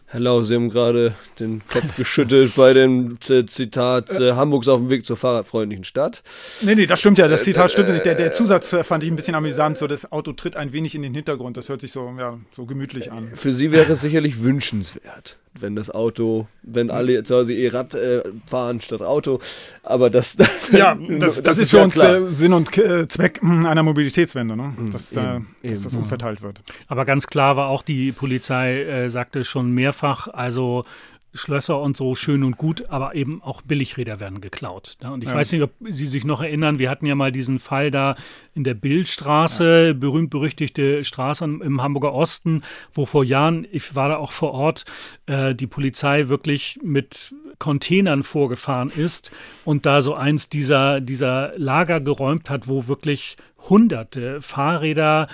Herr 0.08 0.20
Lau, 0.20 0.42
Sie 0.42 0.56
haben 0.56 0.70
gerade 0.70 1.14
den 1.40 1.62
Kopf 1.68 1.96
geschüttelt 1.96 2.56
bei 2.56 2.74
dem 2.74 3.20
Zitat 3.22 4.20
äh, 4.20 4.34
Hamburgs 4.34 4.68
auf 4.68 4.80
dem 4.80 4.90
Weg 4.90 5.06
zur 5.06 5.18
fahrradfreundlichen 5.18 5.84
Stadt. 5.84 6.24
Nee, 6.62 6.76
nee, 6.76 6.86
das 6.86 7.00
stimmt 7.00 7.18
ja. 7.18 7.28
Das 7.28 7.44
Zitat 7.44 7.72
stimmt 7.72 7.90
nicht. 7.90 8.06
Der, 8.06 8.16
der 8.16 8.32
Zusatz 8.32 8.74
äh, 8.74 8.84
fand 8.84 9.04
ich 9.04 9.12
ein 9.12 9.16
bisschen 9.16 9.36
amüsant. 9.36 9.78
So, 9.78 9.88
das 9.88 10.12
Auto 10.12 10.34
tritt 10.34 10.56
ein 10.56 10.74
wenig 10.74 10.96
in 10.96 11.02
den 11.02 11.14
Hintergrund. 11.14 11.58
Das 11.58 11.70
hört 11.70 11.82
sich 11.82 11.92
so, 11.92 12.14
ja, 12.18 12.38
so 12.52 12.66
gemütlich 12.66 13.12
an. 13.12 13.32
Für 13.36 13.52
Sie 13.52 13.72
wäre 13.72 13.92
es 13.92 14.02
sicherlich 14.02 14.42
wünschenswert 14.42 15.38
wenn 15.62 15.76
das 15.76 15.90
Auto, 15.90 16.48
wenn 16.64 16.90
alle 16.92 17.24
zu 17.24 17.36
Hause 17.36 17.54
eh 17.54 17.68
Rad 17.70 17.96
äh, 17.96 18.24
fahren 18.46 18.82
statt 18.82 19.02
Auto. 19.02 19.40
Aber 19.84 20.10
das. 20.10 20.38
ja, 20.72 20.96
das, 20.96 21.36
das, 21.36 21.44
das 21.44 21.58
ist 21.58 21.72
für 21.72 21.82
uns 21.82 21.96
äh, 21.98 22.22
Sinn 22.32 22.54
und 22.54 22.78
äh, 22.78 23.08
Zweck 23.08 23.42
hm, 23.42 23.66
einer 23.66 23.84
Mobilitätswende, 23.84 24.56
ne? 24.56 24.74
Mhm, 24.78 24.92
dass, 24.92 25.12
eben, 25.14 25.48
äh, 25.62 25.70
dass 25.70 25.84
das 25.84 25.96
umverteilt 25.96 26.42
wird. 26.42 26.62
Aber 26.88 27.06
ganz 27.06 27.28
klar 27.28 27.58
war 27.58 27.68
auch, 27.68 27.84
die 27.84 28.12
Polizei 28.12 28.84
äh, 28.84 29.10
sagte 29.10 29.44
schon 29.44 29.72
mehrfach, 29.72 30.28
also 30.28 30.86
Schlösser 31.34 31.82
und 31.82 31.96
so 31.96 32.16
schön 32.16 32.44
und 32.44 32.58
gut, 32.58 32.90
aber 32.90 33.16
eben 33.16 33.42
auch 33.44 33.62
Billigräder 33.62 34.20
werden 34.20 34.42
geklaut. 34.42 34.98
Ne? 35.02 35.12
Und 35.12 35.24
ich 35.24 35.30
ja. 35.30 35.36
weiß 35.36 35.52
nicht, 35.52 35.62
ob 35.62 35.72
Sie 35.82 36.08
sich 36.08 36.26
noch 36.26 36.42
erinnern, 36.42 36.80
wir 36.80 36.90
hatten 36.90 37.06
ja 37.06 37.16
mal 37.16 37.32
diesen 37.32 37.60
Fall 37.60 37.92
da 37.92 38.16
in 38.56 38.64
der 38.64 38.74
Billstraße, 38.74 39.88
ja. 39.88 39.94
berühmt-berüchtigte 39.94 41.04
Straße 41.04 41.44
im 41.44 41.82
Hamburger 41.82 42.14
Osten, 42.14 42.64
wo 42.94 43.06
vor 43.06 43.24
Jahren, 43.24 43.68
ich 43.72 43.96
war 43.96 44.10
da 44.10 44.18
auch 44.18 44.32
vor 44.32 44.54
Ort, 44.54 44.86
äh, 45.28 45.54
die 45.54 45.68
Polizei 45.68 46.28
wirklich 46.28 46.80
mit 46.82 47.34
Containern 47.60 48.24
vorgefahren 48.24 48.90
ist 48.90 49.32
und 49.66 49.86
da 49.86 50.02
so 50.02 50.14
eins 50.14 50.50
dieser, 50.50 51.02
dieser 51.02 51.54
Lager 51.58 52.00
geräumt 52.00 52.50
hat, 52.50 52.68
wo 52.68 52.88
wirklich 52.88 53.38
hunderte 53.70 54.42
Fahrräder 54.42 55.28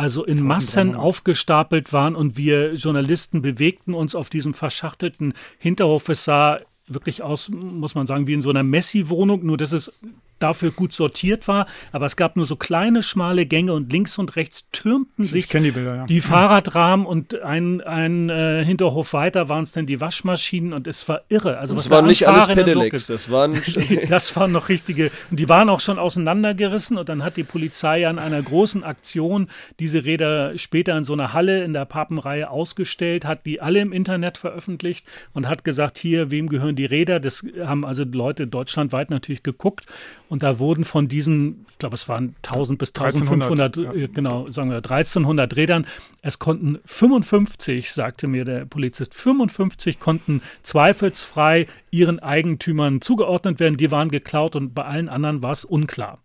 also 0.00 0.24
in 0.24 0.42
Massen 0.42 0.94
aufgestapelt 0.94 1.92
waren 1.92 2.16
und 2.16 2.38
wir 2.38 2.72
Journalisten 2.74 3.42
bewegten 3.42 3.92
uns 3.92 4.14
auf 4.14 4.30
diesem 4.30 4.54
verschachtelten 4.54 5.34
Hinterhof. 5.58 6.08
Es 6.08 6.24
sah 6.24 6.58
wirklich 6.86 7.22
aus, 7.22 7.50
muss 7.50 7.94
man 7.94 8.06
sagen, 8.06 8.26
wie 8.26 8.32
in 8.32 8.40
so 8.40 8.48
einer 8.48 8.62
Messi-Wohnung, 8.62 9.44
nur 9.44 9.58
dass 9.58 9.72
es 9.72 10.00
dafür 10.42 10.70
gut 10.70 10.92
sortiert 10.92 11.46
war, 11.48 11.66
aber 11.92 12.06
es 12.06 12.16
gab 12.16 12.36
nur 12.36 12.46
so 12.46 12.56
kleine, 12.56 13.02
schmale 13.02 13.46
Gänge 13.46 13.72
und 13.72 13.92
links 13.92 14.18
und 14.18 14.36
rechts 14.36 14.68
türmten 14.72 15.24
sich 15.24 15.48
die, 15.48 15.70
Bilder, 15.70 15.96
ja. 15.96 16.06
die 16.06 16.20
Fahrradrahmen 16.20 17.06
und 17.06 17.40
ein, 17.42 17.80
ein 17.82 18.30
äh, 18.30 18.64
Hinterhof 18.64 19.12
weiter 19.12 19.48
waren 19.48 19.64
es 19.64 19.72
dann 19.72 19.86
die 19.86 20.00
Waschmaschinen 20.00 20.72
und 20.72 20.86
es 20.86 21.08
war 21.08 21.22
irre. 21.28 21.58
Also 21.58 21.74
das 21.74 21.90
waren 21.90 22.06
nicht 22.06 22.26
alles 22.26 22.48
Pedelecs, 22.48 23.06
das 23.06 23.30
waren 23.30 23.60
das 24.08 24.34
waren 24.36 24.52
noch 24.52 24.68
richtige 24.68 25.10
und 25.30 25.38
die 25.38 25.48
waren 25.48 25.68
auch 25.68 25.80
schon 25.80 25.98
auseinandergerissen 25.98 26.98
und 26.98 27.08
dann 27.08 27.22
hat 27.22 27.36
die 27.36 27.44
Polizei 27.44 28.08
an 28.08 28.18
einer 28.18 28.40
großen 28.40 28.84
Aktion 28.84 29.48
diese 29.78 30.04
Räder 30.04 30.56
später 30.58 30.96
in 30.96 31.04
so 31.04 31.12
einer 31.12 31.32
Halle 31.32 31.64
in 31.64 31.72
der 31.72 31.84
Papenreihe 31.84 32.50
ausgestellt, 32.50 33.24
hat 33.24 33.44
die 33.46 33.60
alle 33.60 33.80
im 33.80 33.92
Internet 33.92 34.38
veröffentlicht 34.38 35.06
und 35.32 35.48
hat 35.48 35.64
gesagt, 35.64 35.98
hier, 35.98 36.30
wem 36.30 36.48
gehören 36.48 36.76
die 36.76 36.86
Räder? 36.86 37.20
Das 37.20 37.44
haben 37.62 37.84
also 37.84 38.04
Leute 38.04 38.46
deutschlandweit 38.46 39.10
natürlich 39.10 39.42
geguckt 39.42 39.86
und 40.30 40.44
da 40.44 40.60
wurden 40.60 40.84
von 40.84 41.08
diesen, 41.08 41.66
ich 41.72 41.78
glaube, 41.78 41.96
es 41.96 42.08
waren 42.08 42.36
1000 42.44 42.78
bis 42.78 42.90
1500, 42.90 43.76
ja. 43.76 43.92
Äh, 43.92 44.06
genau, 44.06 44.48
sagen 44.48 44.70
wir 44.70 44.76
1300 44.76 45.56
Rädern. 45.56 45.86
Es 46.22 46.38
konnten 46.38 46.78
55, 46.84 47.90
sagte 47.90 48.28
mir 48.28 48.44
der 48.44 48.64
Polizist, 48.64 49.12
55 49.12 49.98
konnten 49.98 50.40
zweifelsfrei 50.62 51.66
ihren 51.90 52.20
Eigentümern 52.20 53.00
zugeordnet 53.00 53.58
werden. 53.58 53.76
Die 53.76 53.90
waren 53.90 54.08
geklaut 54.08 54.54
und 54.54 54.72
bei 54.72 54.84
allen 54.84 55.08
anderen 55.08 55.42
war 55.42 55.50
es 55.50 55.64
unklar. 55.64 56.20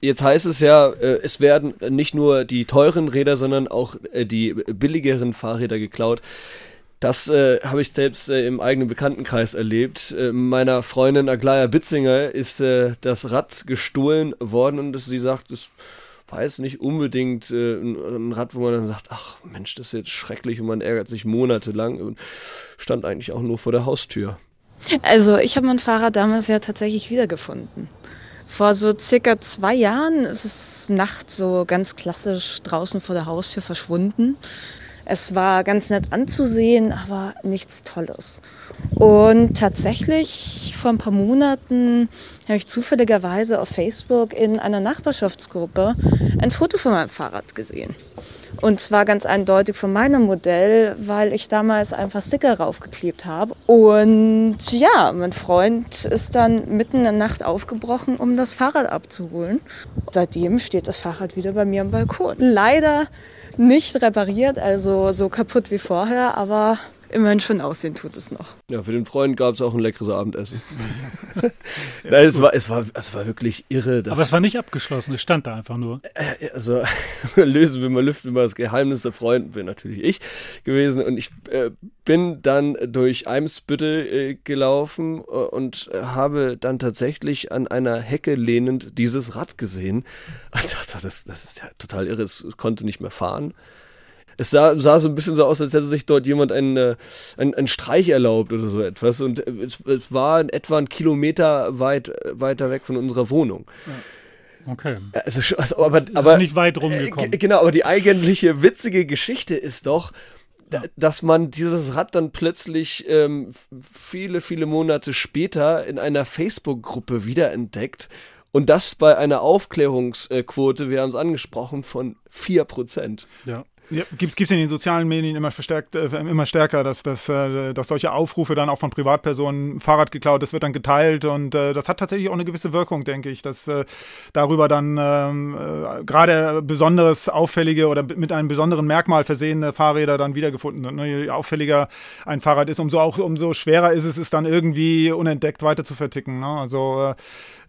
Jetzt 0.00 0.22
heißt 0.22 0.46
es 0.46 0.60
ja, 0.60 0.88
äh, 0.88 1.20
es 1.22 1.40
werden 1.40 1.74
nicht 1.90 2.14
nur 2.14 2.44
die 2.44 2.64
teuren 2.64 3.08
Räder, 3.08 3.36
sondern 3.36 3.68
auch 3.68 3.96
äh, 4.12 4.24
die 4.24 4.54
billigeren 4.54 5.32
Fahrräder 5.32 5.78
geklaut. 5.78 6.22
Das 7.00 7.28
äh, 7.28 7.60
habe 7.60 7.80
ich 7.80 7.92
selbst 7.92 8.28
äh, 8.28 8.46
im 8.46 8.60
eigenen 8.60 8.88
Bekanntenkreis 8.88 9.54
erlebt. 9.54 10.14
Äh, 10.18 10.32
meiner 10.32 10.82
Freundin 10.82 11.28
Aglaya 11.28 11.68
Bitzinger 11.68 12.32
ist 12.32 12.60
äh, 12.60 12.92
das 13.00 13.30
Rad 13.30 13.66
gestohlen 13.66 14.34
worden 14.40 14.80
und 14.80 14.98
sie 14.98 15.20
sagt, 15.20 15.52
es 15.52 15.68
weiß 16.28 16.58
nicht 16.58 16.80
unbedingt 16.80 17.50
äh, 17.50 17.74
ein, 17.74 17.96
ein, 17.96 18.32
Rad, 18.32 18.54
wo 18.54 18.60
man 18.60 18.72
dann 18.72 18.86
sagt, 18.86 19.06
ach 19.10 19.36
Mensch, 19.44 19.76
das 19.76 19.88
ist 19.88 19.92
jetzt 19.92 20.10
schrecklich 20.10 20.60
und 20.60 20.66
man 20.66 20.80
ärgert 20.80 21.08
sich 21.08 21.24
monatelang 21.24 22.00
und 22.00 22.18
stand 22.76 23.04
eigentlich 23.04 23.32
auch 23.32 23.40
nur 23.40 23.58
vor 23.58 23.72
der 23.72 23.86
Haustür. 23.86 24.38
Also 25.02 25.36
ich 25.36 25.56
habe 25.56 25.66
mein 25.66 25.78
Fahrrad 25.78 26.16
damals 26.16 26.48
ja 26.48 26.58
tatsächlich 26.58 27.10
wiedergefunden. 27.10 27.88
Vor 28.48 28.74
so 28.74 28.96
circa 28.98 29.40
zwei 29.40 29.74
Jahren 29.74 30.24
ist 30.24 30.44
es 30.44 30.88
nachts 30.88 31.36
so 31.36 31.64
ganz 31.66 31.96
klassisch 31.96 32.60
draußen 32.62 33.00
vor 33.00 33.14
der 33.14 33.26
Haustür 33.26 33.62
verschwunden. 33.62 34.36
Es 35.10 35.34
war 35.34 35.64
ganz 35.64 35.88
nett 35.88 36.12
anzusehen, 36.12 36.92
aber 36.92 37.32
nichts 37.42 37.82
Tolles. 37.82 38.42
Und 38.94 39.56
tatsächlich 39.56 40.74
vor 40.78 40.90
ein 40.90 40.98
paar 40.98 41.14
Monaten 41.14 42.10
habe 42.44 42.58
ich 42.58 42.66
zufälligerweise 42.66 43.58
auf 43.58 43.70
Facebook 43.70 44.34
in 44.34 44.60
einer 44.60 44.80
Nachbarschaftsgruppe 44.80 45.96
ein 46.38 46.50
Foto 46.50 46.76
von 46.76 46.92
meinem 46.92 47.08
Fahrrad 47.08 47.54
gesehen. 47.54 47.96
Und 48.60 48.80
zwar 48.80 49.06
ganz 49.06 49.24
eindeutig 49.24 49.76
von 49.76 49.94
meinem 49.94 50.24
Modell, 50.24 50.94
weil 50.98 51.32
ich 51.32 51.48
damals 51.48 51.94
einfach 51.94 52.22
Sticker 52.22 52.58
raufgeklebt 52.58 53.24
habe. 53.24 53.54
Und 53.66 54.58
ja, 54.72 55.12
mein 55.14 55.32
Freund 55.32 56.04
ist 56.04 56.34
dann 56.34 56.76
mitten 56.76 56.98
in 56.98 57.04
der 57.04 57.12
Nacht 57.12 57.42
aufgebrochen, 57.42 58.16
um 58.16 58.36
das 58.36 58.52
Fahrrad 58.52 58.90
abzuholen. 58.90 59.60
Seitdem 60.12 60.58
steht 60.58 60.86
das 60.86 60.98
Fahrrad 60.98 61.34
wieder 61.34 61.52
bei 61.52 61.64
mir 61.64 61.80
am 61.80 61.92
Balkon. 61.92 62.36
Leider 62.38 63.06
nicht 63.58 64.00
repariert, 64.00 64.58
also 64.58 65.12
so 65.12 65.28
kaputt 65.28 65.70
wie 65.70 65.78
vorher, 65.78 66.36
aber 66.36 66.78
immerhin 67.10 67.40
schon 67.40 67.60
aussehen 67.60 67.94
tut 67.94 68.16
es 68.16 68.30
noch. 68.30 68.48
Ja, 68.70 68.82
für 68.82 68.92
den 68.92 69.06
Freund 69.06 69.36
gab 69.36 69.54
es 69.54 69.62
auch 69.62 69.74
ein 69.74 69.80
leckeres 69.80 70.08
Abendessen. 70.08 70.62
Nein, 72.04 72.26
es 72.26 72.40
war, 72.40 72.54
es, 72.54 72.68
war, 72.68 72.84
es 72.94 73.14
war 73.14 73.26
wirklich 73.26 73.64
irre. 73.68 74.02
Aber 74.08 74.22
es 74.22 74.32
war 74.32 74.40
nicht 74.40 74.58
abgeschlossen, 74.58 75.14
es 75.14 75.22
stand 75.22 75.46
da 75.46 75.54
einfach 75.54 75.76
nur. 75.76 76.00
Äh, 76.14 76.50
also, 76.52 76.82
lösen 77.36 77.82
wir 77.82 77.90
mal, 77.90 78.04
lüften 78.04 78.30
wir 78.30 78.40
mal 78.40 78.42
das 78.42 78.54
Geheimnis 78.54 79.02
der 79.02 79.12
Freund, 79.12 79.52
bin 79.52 79.66
natürlich 79.66 80.02
ich 80.02 80.20
gewesen. 80.64 81.02
Und 81.02 81.16
ich 81.16 81.30
äh, 81.50 81.70
bin 82.04 82.42
dann 82.42 82.76
durch 82.86 83.26
Eimsbüttel 83.26 84.06
äh, 84.06 84.34
gelaufen 84.44 85.18
äh, 85.18 85.20
und 85.20 85.90
habe 85.94 86.56
dann 86.58 86.78
tatsächlich 86.78 87.52
an 87.52 87.66
einer 87.68 88.00
Hecke 88.00 88.34
lehnend 88.34 88.98
dieses 88.98 89.36
Rad 89.36 89.58
gesehen. 89.58 90.04
Und 90.52 90.72
dachte, 90.72 90.98
das, 91.02 91.24
das 91.24 91.44
ist 91.44 91.60
ja 91.60 91.68
total 91.78 92.06
irre, 92.06 92.22
es 92.22 92.46
konnte 92.56 92.84
nicht 92.84 93.00
mehr 93.00 93.10
fahren 93.10 93.54
es 94.38 94.50
sah, 94.50 94.78
sah 94.78 94.98
so 95.00 95.08
ein 95.08 95.14
bisschen 95.14 95.34
so 95.34 95.44
aus, 95.44 95.60
als 95.60 95.74
hätte 95.74 95.84
sich 95.84 96.06
dort 96.06 96.26
jemand 96.26 96.52
einen, 96.52 96.76
äh, 96.76 96.96
einen, 97.36 97.54
einen 97.54 97.66
Streich 97.66 98.08
erlaubt 98.08 98.52
oder 98.52 98.68
so 98.68 98.80
etwas. 98.80 99.20
Und 99.20 99.46
es, 99.46 99.80
es 99.80 100.12
war 100.12 100.40
etwa 100.40 100.78
ein 100.78 100.88
Kilometer 100.88 101.78
weit 101.78 102.12
weiter 102.32 102.70
weg 102.70 102.86
von 102.86 102.96
unserer 102.96 103.30
Wohnung. 103.30 103.66
Ja. 103.86 104.72
Okay. 104.72 104.98
Also, 105.12 105.56
also, 105.56 105.84
aber, 105.84 106.04
aber, 106.14 106.34
ist 106.34 106.38
nicht 106.38 106.54
weit 106.54 106.78
rumgekommen. 106.78 107.32
Äh, 107.32 107.38
genau, 107.38 107.60
aber 107.60 107.72
die 107.72 107.84
eigentliche 107.84 108.62
witzige 108.62 109.06
Geschichte 109.06 109.56
ist 109.56 109.86
doch, 109.86 110.12
ja. 110.72 110.82
dass 110.96 111.22
man 111.22 111.50
dieses 111.50 111.96
Rad 111.96 112.14
dann 112.14 112.30
plötzlich 112.30 113.06
ähm, 113.08 113.50
viele, 113.80 114.40
viele 114.40 114.66
Monate 114.66 115.14
später 115.14 115.84
in 115.86 115.98
einer 115.98 116.24
Facebook-Gruppe 116.24 117.24
wiederentdeckt. 117.24 118.08
Und 118.52 118.70
das 118.70 118.94
bei 118.94 119.16
einer 119.16 119.40
Aufklärungsquote, 119.40 120.90
wir 120.90 121.02
haben 121.02 121.10
es 121.10 121.14
angesprochen, 121.14 121.82
von 121.82 122.16
4%. 122.32 123.26
Ja. 123.46 123.64
Ja, 123.90 124.04
gibt 124.18 124.38
es 124.38 124.50
in 124.50 124.58
den 124.58 124.68
sozialen 124.68 125.08
Medien 125.08 125.34
immer 125.34 125.50
verstärkt, 125.50 125.96
äh, 125.96 126.06
immer 126.06 126.44
stärker, 126.44 126.84
dass, 126.84 127.02
dass, 127.02 127.26
äh, 127.28 127.72
dass 127.72 127.88
solche 127.88 128.12
Aufrufe 128.12 128.54
dann 128.54 128.68
auch 128.68 128.78
von 128.78 128.90
Privatpersonen 128.90 129.80
Fahrrad 129.80 130.12
geklaut, 130.12 130.42
das 130.42 130.52
wird 130.52 130.62
dann 130.62 130.74
geteilt 130.74 131.24
und 131.24 131.54
äh, 131.54 131.72
das 131.72 131.88
hat 131.88 131.98
tatsächlich 131.98 132.28
auch 132.28 132.34
eine 132.34 132.44
gewisse 132.44 132.74
Wirkung, 132.74 133.04
denke 133.04 133.30
ich, 133.30 133.40
dass 133.40 133.66
äh, 133.66 133.86
darüber 134.34 134.68
dann 134.68 134.98
ähm, 135.00 135.56
äh, 135.56 136.04
gerade 136.04 136.60
besonderes 136.60 137.30
auffällige 137.30 137.88
oder 137.88 138.02
mit 138.02 138.30
einem 138.30 138.48
besonderen 138.48 138.86
Merkmal 138.86 139.24
versehene 139.24 139.72
Fahrräder 139.72 140.18
dann 140.18 140.34
wiedergefunden 140.34 140.84
sind. 140.84 140.96
Ne? 140.96 141.24
Je 141.24 141.30
auffälliger 141.30 141.88
ein 142.26 142.42
Fahrrad 142.42 142.68
ist, 142.68 142.80
umso 142.80 143.00
auch 143.00 143.16
umso 143.16 143.54
schwerer 143.54 143.92
ist 143.92 144.04
es, 144.04 144.18
es 144.18 144.28
dann 144.28 144.44
irgendwie 144.44 145.10
unentdeckt 145.12 145.62
weiter 145.62 145.84
zu 145.84 145.94
verticken. 145.94 146.40
Ne? 146.40 146.46
Also 146.46 147.14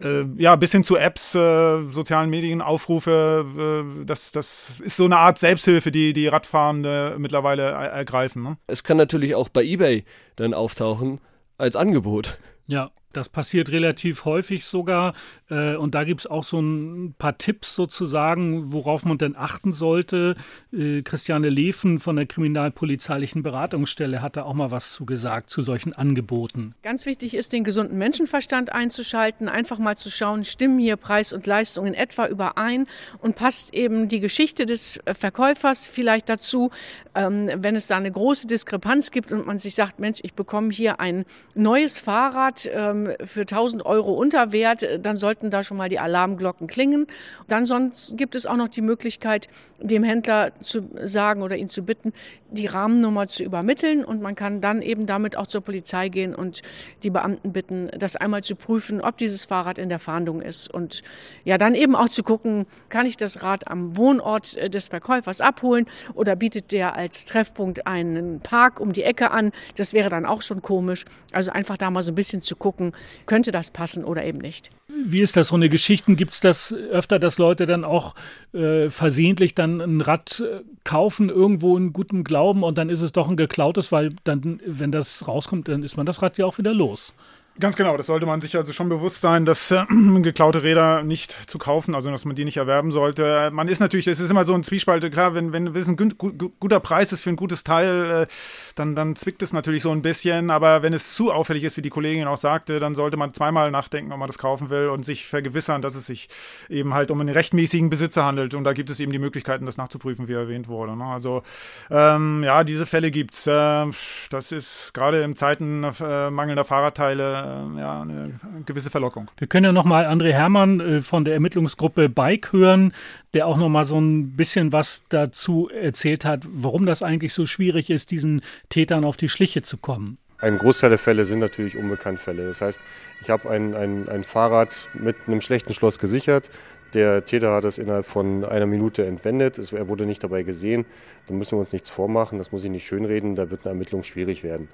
äh, 0.04 0.26
ja, 0.38 0.58
bis 0.58 0.72
hin 0.74 0.84
zu 0.84 0.98
Apps, 0.98 1.32
sozialen 1.32 2.30
Medien, 2.30 2.62
Aufrufe, 2.62 3.86
das, 4.06 4.32
das 4.32 4.80
ist 4.80 4.96
so 4.96 5.06
eine 5.06 5.18
Art 5.18 5.38
Selbsthilfe, 5.38 5.92
die 5.92 6.09
die, 6.14 6.28
Radfahrende 6.28 7.16
mittlerweile 7.18 7.64
ergreifen. 7.64 8.44
Ne? 8.44 8.58
Es 8.68 8.84
kann 8.84 8.98
natürlich 8.98 9.36
auch 9.36 9.50
bei 9.50 9.64
eBay 9.64 10.04
dann 10.36 10.54
auftauchen 10.54 11.20
als 11.58 11.76
Angebot. 11.76 12.38
Ja, 12.68 12.92
das 13.14 13.30
passiert 13.30 13.72
relativ 13.72 14.26
häufig 14.26 14.66
sogar. 14.66 15.14
Äh, 15.50 15.76
und 15.76 15.96
da 15.96 16.04
gibt 16.04 16.22
es 16.22 16.28
auch 16.28 16.44
so 16.44 16.60
ein 16.60 17.16
paar 17.18 17.38
Tipps 17.38 17.76
sozusagen, 17.76 18.72
worauf 18.72 19.06
man 19.06 19.18
denn 19.18 19.36
achten 19.36 19.74
sollte. 19.74 20.36
Äh, 20.72 21.02
Christiane 21.02 21.50
Leven 21.50 22.00
von 22.00 22.16
der 22.16 22.26
Kriminalpolizeilichen 22.26 23.42
Beratungsstelle 23.42 24.22
hat 24.22 24.38
da 24.38 24.44
auch 24.44 24.54
mal 24.54 24.72
was 24.72 24.94
zu 24.94 25.06
gesagt 25.06 25.50
zu 25.50 25.62
solchen 25.62 25.94
Angeboten. 25.94 26.76
Ganz 26.84 27.06
wichtig 27.06 27.34
ist, 27.34 27.54
den 27.54 27.64
gesunden 27.64 27.98
Menschenverstand 27.98 28.72
einzuschalten, 28.72 29.50
einfach 29.50 29.80
mal 29.80 29.98
zu 29.98 30.12
schauen, 30.12 30.44
stimmen 30.44 30.80
hier 30.80 30.96
Preis 30.96 31.34
und 31.34 31.48
Leistung 31.48 31.86
in 31.88 31.94
etwa 31.94 32.28
überein 32.28 32.88
und 33.20 33.36
passt 33.36 33.74
eben 33.74 34.08
die 34.08 34.20
Geschichte 34.20 34.66
des 34.66 35.00
Verkäufers 35.18 35.88
vielleicht 35.88 36.30
dazu, 36.30 36.70
ähm, 37.16 37.50
wenn 37.56 37.76
es 37.76 37.88
da 37.88 37.98
eine 37.98 38.12
große 38.12 38.48
Diskrepanz 38.48 39.12
gibt 39.12 39.32
und 39.32 39.48
man 39.48 39.58
sich 39.58 39.76
sagt, 39.76 40.00
Mensch, 40.00 40.20
ich 40.24 40.34
bekomme 40.34 40.72
hier 40.72 41.00
ein 41.00 41.26
neues 41.56 42.00
Fahrrad. 42.00 42.70
Ähm, 42.72 42.99
für 43.24 43.42
1000 43.42 43.86
Euro 43.86 44.14
Unterwert, 44.14 44.86
dann 45.02 45.18
sollten 45.18 45.50
da 45.50 45.64
schon 45.64 45.78
mal 45.78 45.90
die 45.90 46.00
Alarmglocken 46.00 46.68
klingen. 46.68 47.08
Dann 47.48 47.66
sonst 47.66 48.18
gibt 48.18 48.36
es 48.36 48.46
auch 48.46 48.58
noch 48.58 48.70
die 48.70 48.82
Möglichkeit, 48.82 49.48
dem 49.80 50.04
Händler 50.04 50.52
zu 50.62 50.90
sagen 51.04 51.42
oder 51.42 51.56
ihn 51.56 51.68
zu 51.68 51.84
bitten, 51.84 52.14
die 52.52 52.66
Rahmennummer 52.66 53.28
zu 53.28 53.44
übermitteln 53.44 54.04
und 54.04 54.22
man 54.22 54.36
kann 54.36 54.62
dann 54.62 54.82
eben 54.82 55.06
damit 55.06 55.38
auch 55.38 55.48
zur 55.48 55.62
Polizei 55.62 56.10
gehen 56.10 56.34
und 56.34 56.62
die 57.04 57.10
Beamten 57.10 57.54
bitten, 57.54 57.90
das 57.98 58.16
einmal 58.16 58.44
zu 58.44 58.56
prüfen, 58.56 59.02
ob 59.02 59.18
dieses 59.18 59.46
Fahrrad 59.46 59.78
in 59.78 59.90
der 59.90 60.00
Fahndung 60.00 60.42
ist 60.42 60.74
und 60.74 61.04
ja, 61.46 61.58
dann 61.58 61.76
eben 61.76 61.96
auch 61.96 62.10
zu 62.10 62.24
gucken, 62.24 62.66
kann 62.90 63.06
ich 63.06 63.18
das 63.18 63.44
Rad 63.44 63.68
am 63.68 63.96
Wohnort 63.98 64.58
äh, 64.58 64.70
des 64.70 64.88
Verkäufers 64.88 65.42
abholen 65.42 65.86
oder 66.14 66.36
bietet 66.36 66.72
der 66.72 66.96
als 66.96 67.26
Treffpunkt 67.26 67.88
einen 67.88 68.40
Park 68.40 68.80
um 68.80 68.94
die 68.94 69.04
Ecke 69.04 69.32
an? 69.32 69.52
Das 69.76 69.94
wäre 69.94 70.10
dann 70.10 70.26
auch 70.26 70.42
schon 70.42 70.62
komisch. 70.62 71.06
Also 71.32 71.52
einfach 71.52 71.78
da 71.78 71.92
mal 71.92 72.04
so 72.04 72.12
ein 72.12 72.16
bisschen 72.16 72.42
zu 72.42 72.56
gucken, 72.56 72.89
könnte 73.26 73.52
das 73.52 73.72
passen 73.72 74.04
oder 74.04 74.24
eben 74.24 74.40
nicht. 74.40 74.70
Wie 74.88 75.22
ist 75.22 75.38
das? 75.38 75.50
So 75.50 75.56
eine 75.56 75.70
Geschichten 75.70 76.16
gibt 76.16 76.34
es 76.34 76.40
das 76.40 76.74
öfter, 76.74 77.20
dass 77.20 77.38
Leute 77.38 77.66
dann 77.66 77.84
auch 77.84 78.16
äh, 78.54 78.90
versehentlich 78.90 79.56
dann 79.56 79.82
ein 79.82 80.02
Rad 80.02 80.40
äh, 80.40 80.64
kaufen, 80.84 81.30
irgendwo 81.30 81.78
in 81.78 81.94
gutem 81.94 82.24
Glauben 82.24 82.64
und 82.64 82.78
dann 82.78 82.90
ist 82.90 83.02
es 83.02 83.12
doch 83.12 83.30
ein 83.30 83.38
geklautes, 83.38 83.92
weil 83.92 84.12
dann, 84.24 84.62
wenn 84.66 84.92
das 84.92 85.28
rauskommt, 85.28 85.68
dann 85.68 85.84
ist 85.84 85.98
man 85.98 86.06
das 86.06 86.22
Rad 86.22 86.38
ja 86.38 86.46
auch 86.46 86.58
wieder 86.58 86.74
los. 86.74 87.14
Ganz 87.60 87.76
genau, 87.76 87.98
das 87.98 88.06
sollte 88.06 88.26
man 88.26 88.40
sich 88.40 88.56
also 88.56 88.72
schon 88.72 88.88
bewusst 88.88 89.20
sein, 89.20 89.46
dass 89.46 89.70
äh, 89.72 89.84
geklaute 90.22 90.64
Räder 90.64 91.04
nicht 91.04 91.36
zu 91.50 91.58
kaufen, 91.58 91.94
also 91.94 92.10
dass 92.10 92.24
man 92.24 92.36
die 92.38 92.46
nicht 92.46 92.56
erwerben 92.56 92.94
sollte. 92.94 93.50
Man 93.52 93.68
ist 93.68 93.80
natürlich, 93.82 94.08
es 94.08 94.22
ist 94.22 94.30
immer 94.32 94.46
so 94.46 94.54
ein 94.54 94.64
Zwiespalt, 94.64 95.12
klar, 95.12 95.34
wenn, 95.34 95.52
wenn 95.52 95.68
es 95.76 95.88
ein 95.90 95.98
guter 95.98 96.80
Preis 96.80 97.12
ist 97.12 97.22
für 97.22 97.32
ein 97.32 97.36
gutes 97.36 97.66
Teil, 97.66 98.24
äh, 98.24 98.28
dann, 98.76 98.96
dann 98.96 99.18
zwickt 99.18 99.42
es 99.42 99.52
natürlich 99.52 99.84
so 99.84 99.92
ein 99.92 100.02
bisschen, 100.02 100.52
aber 100.52 100.84
wenn 100.84 100.94
es 100.94 101.14
zu 101.14 101.34
auffällig 101.34 101.66
ist, 101.66 101.76
wie 101.76 101.82
die 101.82 101.90
Kollegin 101.90 102.28
auch 102.28 102.38
sagte, 102.38 102.80
dann 102.80 102.96
sollte 102.96 103.18
man 103.18 103.34
zweimal 103.34 103.72
nachdenken, 103.72 104.14
ob 104.14 104.20
man 104.20 104.28
das 104.28 104.38
kaufen 104.38 104.70
will 104.70 104.88
und 104.88 105.04
sich 105.04 105.28
vergewissern, 105.28 105.82
dass 105.82 105.96
es 105.96 106.06
sich 106.06 106.30
eben 106.70 106.94
halt 106.94 107.12
um 107.12 107.20
einen 107.20 107.28
rechtmäßigen 107.28 107.90
Besitzer 107.90 108.24
handelt 108.24 108.54
und 108.54 108.64
da 108.64 108.72
gibt 108.72 108.90
es 108.90 109.02
eben 109.02 109.12
die 109.12 109.20
Möglichkeiten, 109.20 109.66
das 109.66 109.76
nachzuprüfen, 109.76 110.30
wie 110.30 110.34
erwähnt 110.34 110.70
wurde. 110.70 110.96
Ne? 110.96 111.04
Also 111.04 111.44
ähm, 111.92 112.42
ja, 112.42 112.64
diese 112.64 112.86
Fälle 112.86 113.12
gibt's. 113.12 113.48
Äh, 113.48 113.86
das 114.30 114.54
ist 114.54 114.94
gerade 114.94 115.24
in 115.24 115.36
Zeiten 115.36 115.84
äh, 115.84 116.30
mangelnder 116.30 116.64
Fahrradteile 116.64 117.49
ja, 117.78 118.02
eine 118.02 118.34
gewisse 118.66 118.90
Verlockung. 118.90 119.30
Wir 119.38 119.48
können 119.48 119.66
ja 119.66 119.72
nochmal 119.72 120.06
André 120.06 120.32
Hermann 120.32 120.80
äh, 120.80 121.02
von 121.02 121.26
der 121.26 121.34
Ermittlungsgruppe 121.34 122.10
Bike 122.10 122.54
hören, 122.54 122.94
der 123.34 123.48
auch 123.48 123.58
nochmal 123.58 123.86
so 123.86 124.00
ein 124.00 124.36
bisschen 124.36 124.72
was 124.72 125.04
dazu 125.10 125.70
erzählt 125.70 126.26
hat, 126.26 126.48
warum 126.52 126.86
das 126.86 127.04
eigentlich 127.04 127.34
so 127.34 127.46
schwierig 127.46 127.90
ist, 127.90 128.12
diesen 128.12 128.42
Tätern 128.70 129.04
auf 129.04 129.18
die 129.18 129.30
Schliche 129.30 129.62
zu 129.62 129.78
kommen. 129.78 130.18
Ein 130.42 130.58
Großteil 130.58 130.90
der 130.90 131.00
Fälle 131.00 131.26
sind 131.26 131.40
natürlich 131.40 131.78
Unbekanntfälle. 131.78 132.48
Das 132.48 132.62
heißt, 132.62 132.82
ich 133.22 133.30
habe 133.30 133.50
ein, 133.50 133.76
ein, 133.76 134.08
ein 134.08 134.24
Fahrrad 134.24 134.90
mit 134.94 135.18
einem 135.28 135.42
schlechten 135.42 135.74
Schloss 135.74 136.00
gesichert. 136.00 136.50
Der 136.94 137.26
Täter 137.26 137.52
hat 137.52 137.66
es 137.66 137.78
innerhalb 137.78 138.06
von 138.06 138.46
einer 138.46 138.66
Minute 138.66 139.06
entwendet. 139.06 139.58
Es, 139.58 139.74
er 139.74 139.90
wurde 139.90 140.06
nicht 140.06 140.24
dabei 140.24 140.44
gesehen. 140.44 140.86
Da 141.28 141.34
müssen 141.34 141.58
wir 141.58 141.60
uns 141.60 141.74
nichts 141.74 141.90
vormachen. 141.90 142.38
Das 142.38 142.52
muss 142.52 142.64
ich 142.64 142.72
nicht 142.72 142.88
schönreden. 142.88 143.36
Da 143.36 143.52
wird 143.52 143.62
eine 143.62 143.72
Ermittlung 143.72 144.04
schwierig 144.04 144.44
werden. 144.44 144.70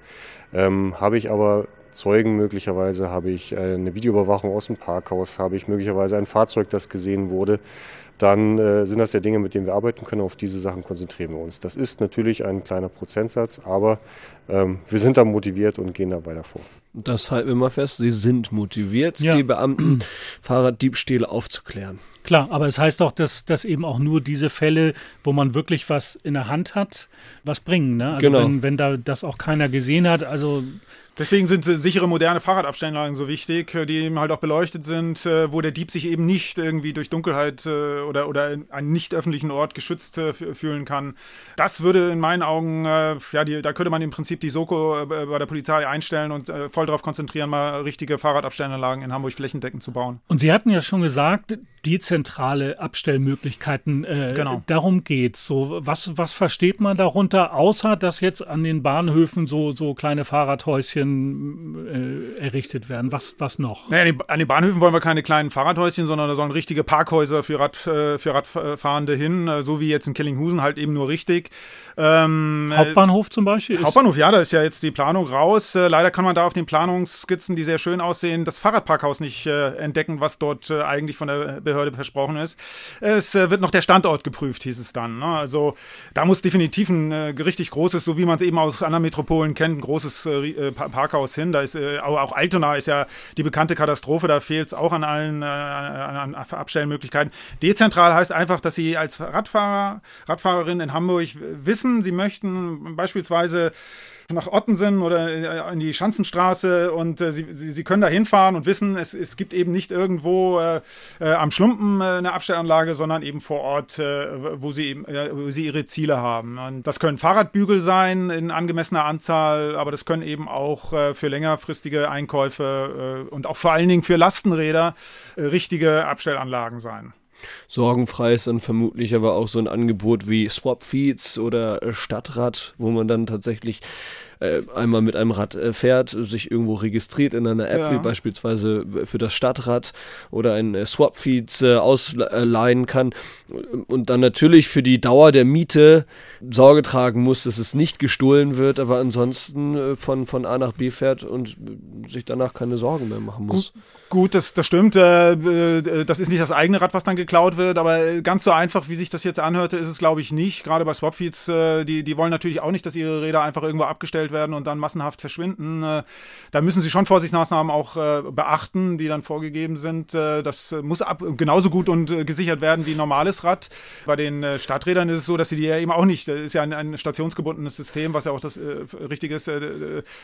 Ähm, 0.54 0.98
habe 1.00 1.18
ich 1.18 1.30
aber 1.30 1.66
Zeugen. 1.96 2.36
Möglicherweise, 2.36 3.10
habe 3.10 3.30
ich 3.30 3.52
äh, 3.52 3.56
eine 3.56 3.94
Videoüberwachung 3.94 4.54
aus 4.54 4.66
dem 4.66 4.76
Parkhaus, 4.76 5.38
habe 5.38 5.56
ich 5.56 5.66
möglicherweise 5.66 6.16
ein 6.16 6.26
Fahrzeug, 6.26 6.70
das 6.70 6.88
gesehen 6.88 7.30
wurde, 7.30 7.58
dann 8.18 8.58
äh, 8.58 8.86
sind 8.86 8.98
das 8.98 9.12
ja 9.12 9.20
Dinge, 9.20 9.38
mit 9.38 9.54
denen 9.54 9.66
wir 9.66 9.74
arbeiten 9.74 10.04
können. 10.04 10.22
Auf 10.22 10.36
diese 10.36 10.58
Sachen 10.58 10.82
konzentrieren 10.82 11.32
wir 11.32 11.38
uns. 11.38 11.60
Das 11.60 11.76
ist 11.76 12.00
natürlich 12.00 12.44
ein 12.44 12.64
kleiner 12.64 12.88
Prozentsatz, 12.88 13.60
aber 13.64 13.98
ähm, 14.48 14.78
wir 14.88 14.98
sind 14.98 15.16
da 15.16 15.24
motiviert 15.24 15.78
und 15.78 15.92
gehen 15.92 16.10
da 16.10 16.24
weiter 16.24 16.44
vor. 16.44 16.62
Das 16.94 17.30
halten 17.30 17.48
wir 17.48 17.54
mal 17.54 17.70
fest. 17.70 17.98
Sie 17.98 18.10
sind 18.10 18.52
motiviert, 18.52 19.20
ja. 19.20 19.36
die 19.36 19.42
Beamten 19.42 20.02
Fahrraddiebstähle 20.40 21.28
aufzuklären. 21.28 21.98
Klar, 22.22 22.48
aber 22.50 22.66
es 22.66 22.78
heißt 22.78 23.02
auch, 23.02 23.12
dass, 23.12 23.44
dass 23.44 23.64
eben 23.64 23.84
auch 23.84 23.98
nur 23.98 24.20
diese 24.20 24.50
Fälle, 24.50 24.94
wo 25.22 25.32
man 25.32 25.54
wirklich 25.54 25.88
was 25.90 26.16
in 26.16 26.34
der 26.34 26.48
Hand 26.48 26.74
hat, 26.74 27.08
was 27.44 27.60
bringen. 27.60 27.98
Ne? 27.98 28.14
Also 28.14 28.26
genau. 28.26 28.42
wenn, 28.42 28.62
wenn 28.62 28.76
da 28.76 28.96
das 28.96 29.24
auch 29.24 29.38
keiner 29.38 29.68
gesehen 29.68 30.08
hat, 30.08 30.24
also 30.24 30.64
Deswegen 31.18 31.46
sind 31.46 31.64
sichere 31.64 32.06
moderne 32.06 32.40
Fahrradabstellanlagen 32.40 33.14
so 33.14 33.26
wichtig, 33.26 33.74
äh, 33.74 33.86
die 33.86 34.00
eben 34.00 34.18
halt 34.18 34.30
auch 34.30 34.38
beleuchtet 34.38 34.84
sind, 34.84 35.24
äh, 35.24 35.50
wo 35.50 35.62
der 35.62 35.72
Dieb 35.72 35.90
sich 35.90 36.06
eben 36.06 36.26
nicht 36.26 36.58
irgendwie 36.58 36.92
durch 36.92 37.08
Dunkelheit 37.08 37.64
äh, 37.64 38.00
oder, 38.06 38.28
oder 38.28 38.56
einen 38.70 38.92
nicht 38.92 39.14
öffentlichen 39.14 39.50
Ort 39.50 39.74
geschützt 39.74 40.20
fühlen 40.52 40.84
kann. 40.84 41.14
Das 41.56 41.82
würde 41.82 42.10
in 42.10 42.20
meinen 42.20 42.42
Augen, 42.42 42.84
ja, 42.84 43.44
die, 43.44 43.62
da 43.62 43.72
könnte 43.72 43.90
man 43.90 44.02
im 44.02 44.10
Prinzip 44.10 44.40
die 44.40 44.50
Soko 44.50 45.06
bei 45.06 45.38
der 45.38 45.46
Polizei 45.46 45.86
einstellen 45.86 46.32
und 46.32 46.52
voll 46.70 46.86
darauf 46.86 47.02
konzentrieren, 47.02 47.50
mal 47.50 47.82
richtige 47.82 48.18
Fahrradabstellanlagen 48.18 49.04
in 49.04 49.12
Hamburg 49.12 49.32
flächendeckend 49.32 49.82
zu 49.82 49.92
bauen. 49.92 50.20
Und 50.28 50.40
Sie 50.40 50.52
hatten 50.52 50.70
ja 50.70 50.80
schon 50.80 51.02
gesagt, 51.02 51.58
dezentrale 51.86 52.80
Abstellmöglichkeiten. 52.80 54.04
Äh, 54.04 54.32
genau. 54.34 54.62
Darum 54.66 55.04
geht's. 55.04 55.46
So, 55.46 55.80
was, 55.82 56.18
was 56.18 56.32
versteht 56.32 56.80
man 56.80 56.96
darunter, 56.96 57.54
außer 57.54 57.96
dass 57.96 58.20
jetzt 58.20 58.46
an 58.46 58.64
den 58.64 58.82
Bahnhöfen 58.82 59.46
so, 59.46 59.72
so 59.72 59.94
kleine 59.94 60.24
Fahrradhäuschen 60.24 62.36
äh, 62.40 62.44
errichtet 62.44 62.88
werden? 62.88 63.12
Was, 63.12 63.36
was 63.38 63.58
noch? 63.58 63.88
Naja, 63.88 64.12
an 64.26 64.38
den 64.38 64.48
Bahnhöfen 64.48 64.80
wollen 64.80 64.92
wir 64.92 65.00
keine 65.00 65.22
kleinen 65.22 65.50
Fahrradhäuschen, 65.50 66.06
sondern 66.06 66.28
da 66.28 66.34
sollen 66.34 66.50
richtige 66.50 66.82
Parkhäuser 66.82 67.42
für, 67.42 67.60
Rad, 67.60 67.86
äh, 67.96 68.18
für 68.18 68.34
Radfahrende 68.34 69.14
hin, 69.14 69.48
äh, 69.48 69.62
so 69.62 69.80
wie 69.80 69.88
jetzt 69.88 70.06
in 70.06 70.14
Kellinghusen 70.14 70.62
halt 70.62 70.78
eben 70.78 70.92
nur 70.92 71.08
richtig. 71.08 71.50
Ähm, 71.98 72.72
Hauptbahnhof 72.76 73.30
zum 73.30 73.44
Beispiel? 73.44 73.82
Hauptbahnhof, 73.82 74.18
ja, 74.18 74.30
da 74.30 74.40
ist 74.40 74.52
ja 74.52 74.62
jetzt 74.62 74.82
die 74.82 74.90
Planung 74.90 75.26
raus. 75.28 75.74
Äh, 75.74 75.88
leider 75.88 76.10
kann 76.10 76.24
man 76.24 76.34
da 76.34 76.46
auf 76.46 76.52
den 76.52 76.66
Planungsskizzen, 76.66 77.56
die 77.56 77.64
sehr 77.64 77.78
schön 77.78 78.02
aussehen, 78.02 78.44
das 78.44 78.60
Fahrradparkhaus 78.60 79.20
nicht 79.20 79.46
äh, 79.46 79.76
entdecken, 79.76 80.20
was 80.20 80.38
dort 80.38 80.68
äh, 80.68 80.82
eigentlich 80.82 81.16
von 81.16 81.28
der 81.28 81.60
Behörde 81.62 81.92
versprochen 81.92 82.36
ist. 82.36 82.58
Es 83.00 83.34
äh, 83.34 83.50
wird 83.50 83.62
noch 83.62 83.70
der 83.70 83.80
Standort 83.80 84.24
geprüft, 84.24 84.64
hieß 84.64 84.78
es 84.78 84.92
dann. 84.92 85.18
Ne? 85.18 85.24
Also 85.24 85.74
da 86.12 86.26
muss 86.26 86.42
definitiv 86.42 86.90
ein 86.90 87.12
äh, 87.12 87.34
richtig 87.42 87.70
großes, 87.70 88.04
so 88.04 88.18
wie 88.18 88.26
man 88.26 88.36
es 88.36 88.42
eben 88.42 88.58
aus 88.58 88.82
anderen 88.82 89.02
Metropolen 89.02 89.54
kennt, 89.54 89.78
ein 89.78 89.80
großes 89.80 90.26
äh, 90.26 90.72
Parkhaus 90.72 91.34
hin. 91.34 91.52
Da 91.52 91.62
ist 91.62 91.76
auch 91.76 92.32
Altona 92.32 92.76
ist 92.76 92.86
ja 92.86 93.06
die 93.36 93.42
bekannte 93.42 93.74
Katastrophe, 93.74 94.28
da 94.28 94.40
fehlt 94.40 94.68
es 94.68 94.74
auch 94.74 94.92
an 94.92 95.04
allen 95.04 95.42
an, 95.42 96.34
an 96.34 96.34
Abstellmöglichkeiten. 96.34 97.32
Dezentral 97.86 98.14
heißt 98.14 98.32
einfach, 98.32 98.58
dass 98.58 98.74
Sie 98.74 98.96
als 98.96 99.20
Radfahrer, 99.20 100.00
Radfahrerin 100.26 100.80
in 100.80 100.92
Hamburg 100.92 101.28
wissen, 101.40 102.02
sie 102.02 102.10
möchten 102.10 102.96
beispielsweise 102.96 103.70
nach 104.32 104.48
Ottensen 104.48 105.02
oder 105.02 105.72
in 105.72 105.78
die 105.78 105.94
Schanzenstraße 105.94 106.90
und 106.90 107.20
äh, 107.20 107.30
sie, 107.30 107.46
sie, 107.52 107.70
sie, 107.70 107.84
können 107.84 108.02
da 108.02 108.08
hinfahren 108.08 108.56
und 108.56 108.66
wissen, 108.66 108.96
es, 108.96 109.14
es 109.14 109.36
gibt 109.36 109.54
eben 109.54 109.70
nicht 109.70 109.92
irgendwo 109.92 110.58
äh, 110.58 110.80
äh, 111.20 111.32
am 111.32 111.52
Schlumpen 111.52 112.00
äh, 112.00 112.04
eine 112.04 112.32
Abstellanlage, 112.32 112.96
sondern 112.96 113.22
eben 113.22 113.40
vor 113.40 113.60
Ort, 113.60 114.00
äh, 114.00 114.60
wo, 114.60 114.72
sie 114.72 114.86
eben, 114.86 115.06
wo 115.06 115.52
sie 115.52 115.66
ihre 115.66 115.84
Ziele 115.84 116.16
haben. 116.16 116.58
Und 116.58 116.88
das 116.88 116.98
können 116.98 117.18
Fahrradbügel 117.18 117.80
sein 117.80 118.30
in 118.30 118.50
angemessener 118.50 119.04
Anzahl, 119.04 119.76
aber 119.76 119.92
das 119.92 120.04
können 120.04 120.22
eben 120.22 120.48
auch 120.48 120.92
äh, 120.92 121.14
für 121.14 121.28
längerfristige 121.28 122.10
Einkäufe 122.10 123.28
und 123.30 123.46
auch 123.46 123.56
vor 123.56 123.74
allen 123.74 123.88
Dingen 123.88 124.02
für 124.02 124.16
Lastenräder 124.16 124.96
richtige 125.36 126.06
Abstellanlagen 126.06 126.80
sein. 126.80 127.12
Sorgenfrei 127.68 128.34
ist 128.34 128.46
dann 128.46 128.60
vermutlich 128.60 129.14
aber 129.14 129.34
auch 129.34 129.48
so 129.48 129.58
ein 129.58 129.68
Angebot 129.68 130.28
wie 130.28 130.48
Swap 130.48 130.82
Feeds 130.82 131.38
oder 131.38 131.82
äh, 131.82 131.92
Stadtrad, 131.92 132.74
wo 132.78 132.90
man 132.90 133.08
dann 133.08 133.26
tatsächlich 133.26 133.80
äh, 134.40 134.62
einmal 134.74 135.02
mit 135.02 135.16
einem 135.16 135.30
Rad 135.30 135.54
äh, 135.54 135.72
fährt, 135.72 136.10
sich 136.10 136.50
irgendwo 136.50 136.74
registriert 136.74 137.34
in 137.34 137.46
einer 137.46 137.68
App, 137.68 137.78
ja. 137.78 137.92
wie 137.92 137.98
beispielsweise 137.98 138.84
für 139.04 139.18
das 139.18 139.32
Stadtrad 139.32 139.92
oder 140.30 140.54
ein 140.54 140.74
äh, 140.74 140.84
Swap-Feeds 140.84 141.62
äh, 141.62 141.76
ausleihen 141.76 142.86
kann 142.86 143.14
und 143.86 144.10
dann 144.10 144.20
natürlich 144.20 144.68
für 144.68 144.82
die 144.82 145.00
Dauer 145.00 145.32
der 145.32 145.44
Miete 145.44 146.04
Sorge 146.50 146.82
tragen 146.82 147.22
muss, 147.22 147.44
dass 147.44 147.58
es 147.58 147.74
nicht 147.74 147.98
gestohlen 147.98 148.56
wird, 148.56 148.78
aber 148.78 148.98
ansonsten 148.98 149.76
äh, 149.76 149.96
von, 149.96 150.26
von 150.26 150.44
A 150.44 150.58
nach 150.58 150.72
B 150.72 150.90
fährt 150.90 151.24
und 151.24 151.56
sich 152.08 152.24
danach 152.24 152.54
keine 152.54 152.76
Sorgen 152.76 153.08
mehr 153.08 153.20
machen 153.20 153.46
muss. 153.46 153.72
Gut, 153.72 153.82
gut 154.10 154.34
das, 154.34 154.52
das 154.52 154.66
stimmt. 154.66 154.96
Äh, 154.96 156.04
das 156.04 156.20
ist 156.20 156.28
nicht 156.28 156.40
das 156.40 156.52
eigene 156.52 156.80
Rad, 156.80 156.92
was 156.94 157.04
dann 157.04 157.16
geklaut 157.16 157.56
wird, 157.56 157.78
aber 157.78 158.20
ganz 158.20 158.44
so 158.44 158.50
einfach, 158.50 158.88
wie 158.88 158.96
sich 158.96 159.10
das 159.10 159.24
jetzt 159.24 159.40
anhörte, 159.40 159.76
ist 159.76 159.88
es, 159.88 159.98
glaube 159.98 160.20
ich, 160.20 160.32
nicht. 160.32 160.64
Gerade 160.64 160.84
bei 160.84 160.94
Swapfeeds, 160.94 161.46
die, 161.46 162.02
die 162.02 162.16
wollen 162.16 162.30
natürlich 162.30 162.60
auch 162.60 162.70
nicht, 162.70 162.84
dass 162.84 162.96
ihre 162.96 163.22
Räder 163.22 163.42
einfach 163.42 163.62
irgendwo 163.62 163.84
abgestellt 163.84 164.25
hergestellt 164.26 164.32
werden 164.32 164.54
und 164.54 164.66
dann 164.66 164.78
massenhaft 164.78 165.20
verschwinden. 165.20 165.82
Äh, 165.82 166.02
da 166.50 166.60
müssen 166.60 166.82
Sie 166.82 166.90
schon 166.90 167.06
Vorsichtsmaßnahmen 167.06 167.70
auch 167.70 167.96
äh, 167.96 168.22
beachten, 168.30 168.98
die 168.98 169.08
dann 169.08 169.22
vorgegeben 169.22 169.76
sind. 169.76 170.14
Äh, 170.14 170.42
das 170.42 170.74
muss 170.82 171.02
ab, 171.02 171.22
genauso 171.36 171.70
gut 171.70 171.88
und 171.88 172.26
gesichert 172.26 172.60
werden 172.60 172.86
wie 172.86 172.94
normales 172.94 173.44
Rad. 173.44 173.68
Bei 174.04 174.16
den 174.16 174.58
Stadträdern 174.58 175.08
ist 175.08 175.18
es 175.18 175.26
so, 175.26 175.36
dass 175.36 175.48
Sie 175.48 175.56
die 175.56 175.64
ja 175.64 175.78
eben 175.78 175.90
auch 175.90 176.04
nicht, 176.04 176.28
das 176.28 176.40
ist 176.40 176.52
ja 176.54 176.62
ein, 176.62 176.72
ein 176.72 176.98
stationsgebundenes 176.98 177.76
System, 177.76 178.14
was 178.14 178.24
ja 178.24 178.32
auch 178.32 178.40
das 178.40 178.58
Richtige 179.08 179.34
ist. 179.34 179.50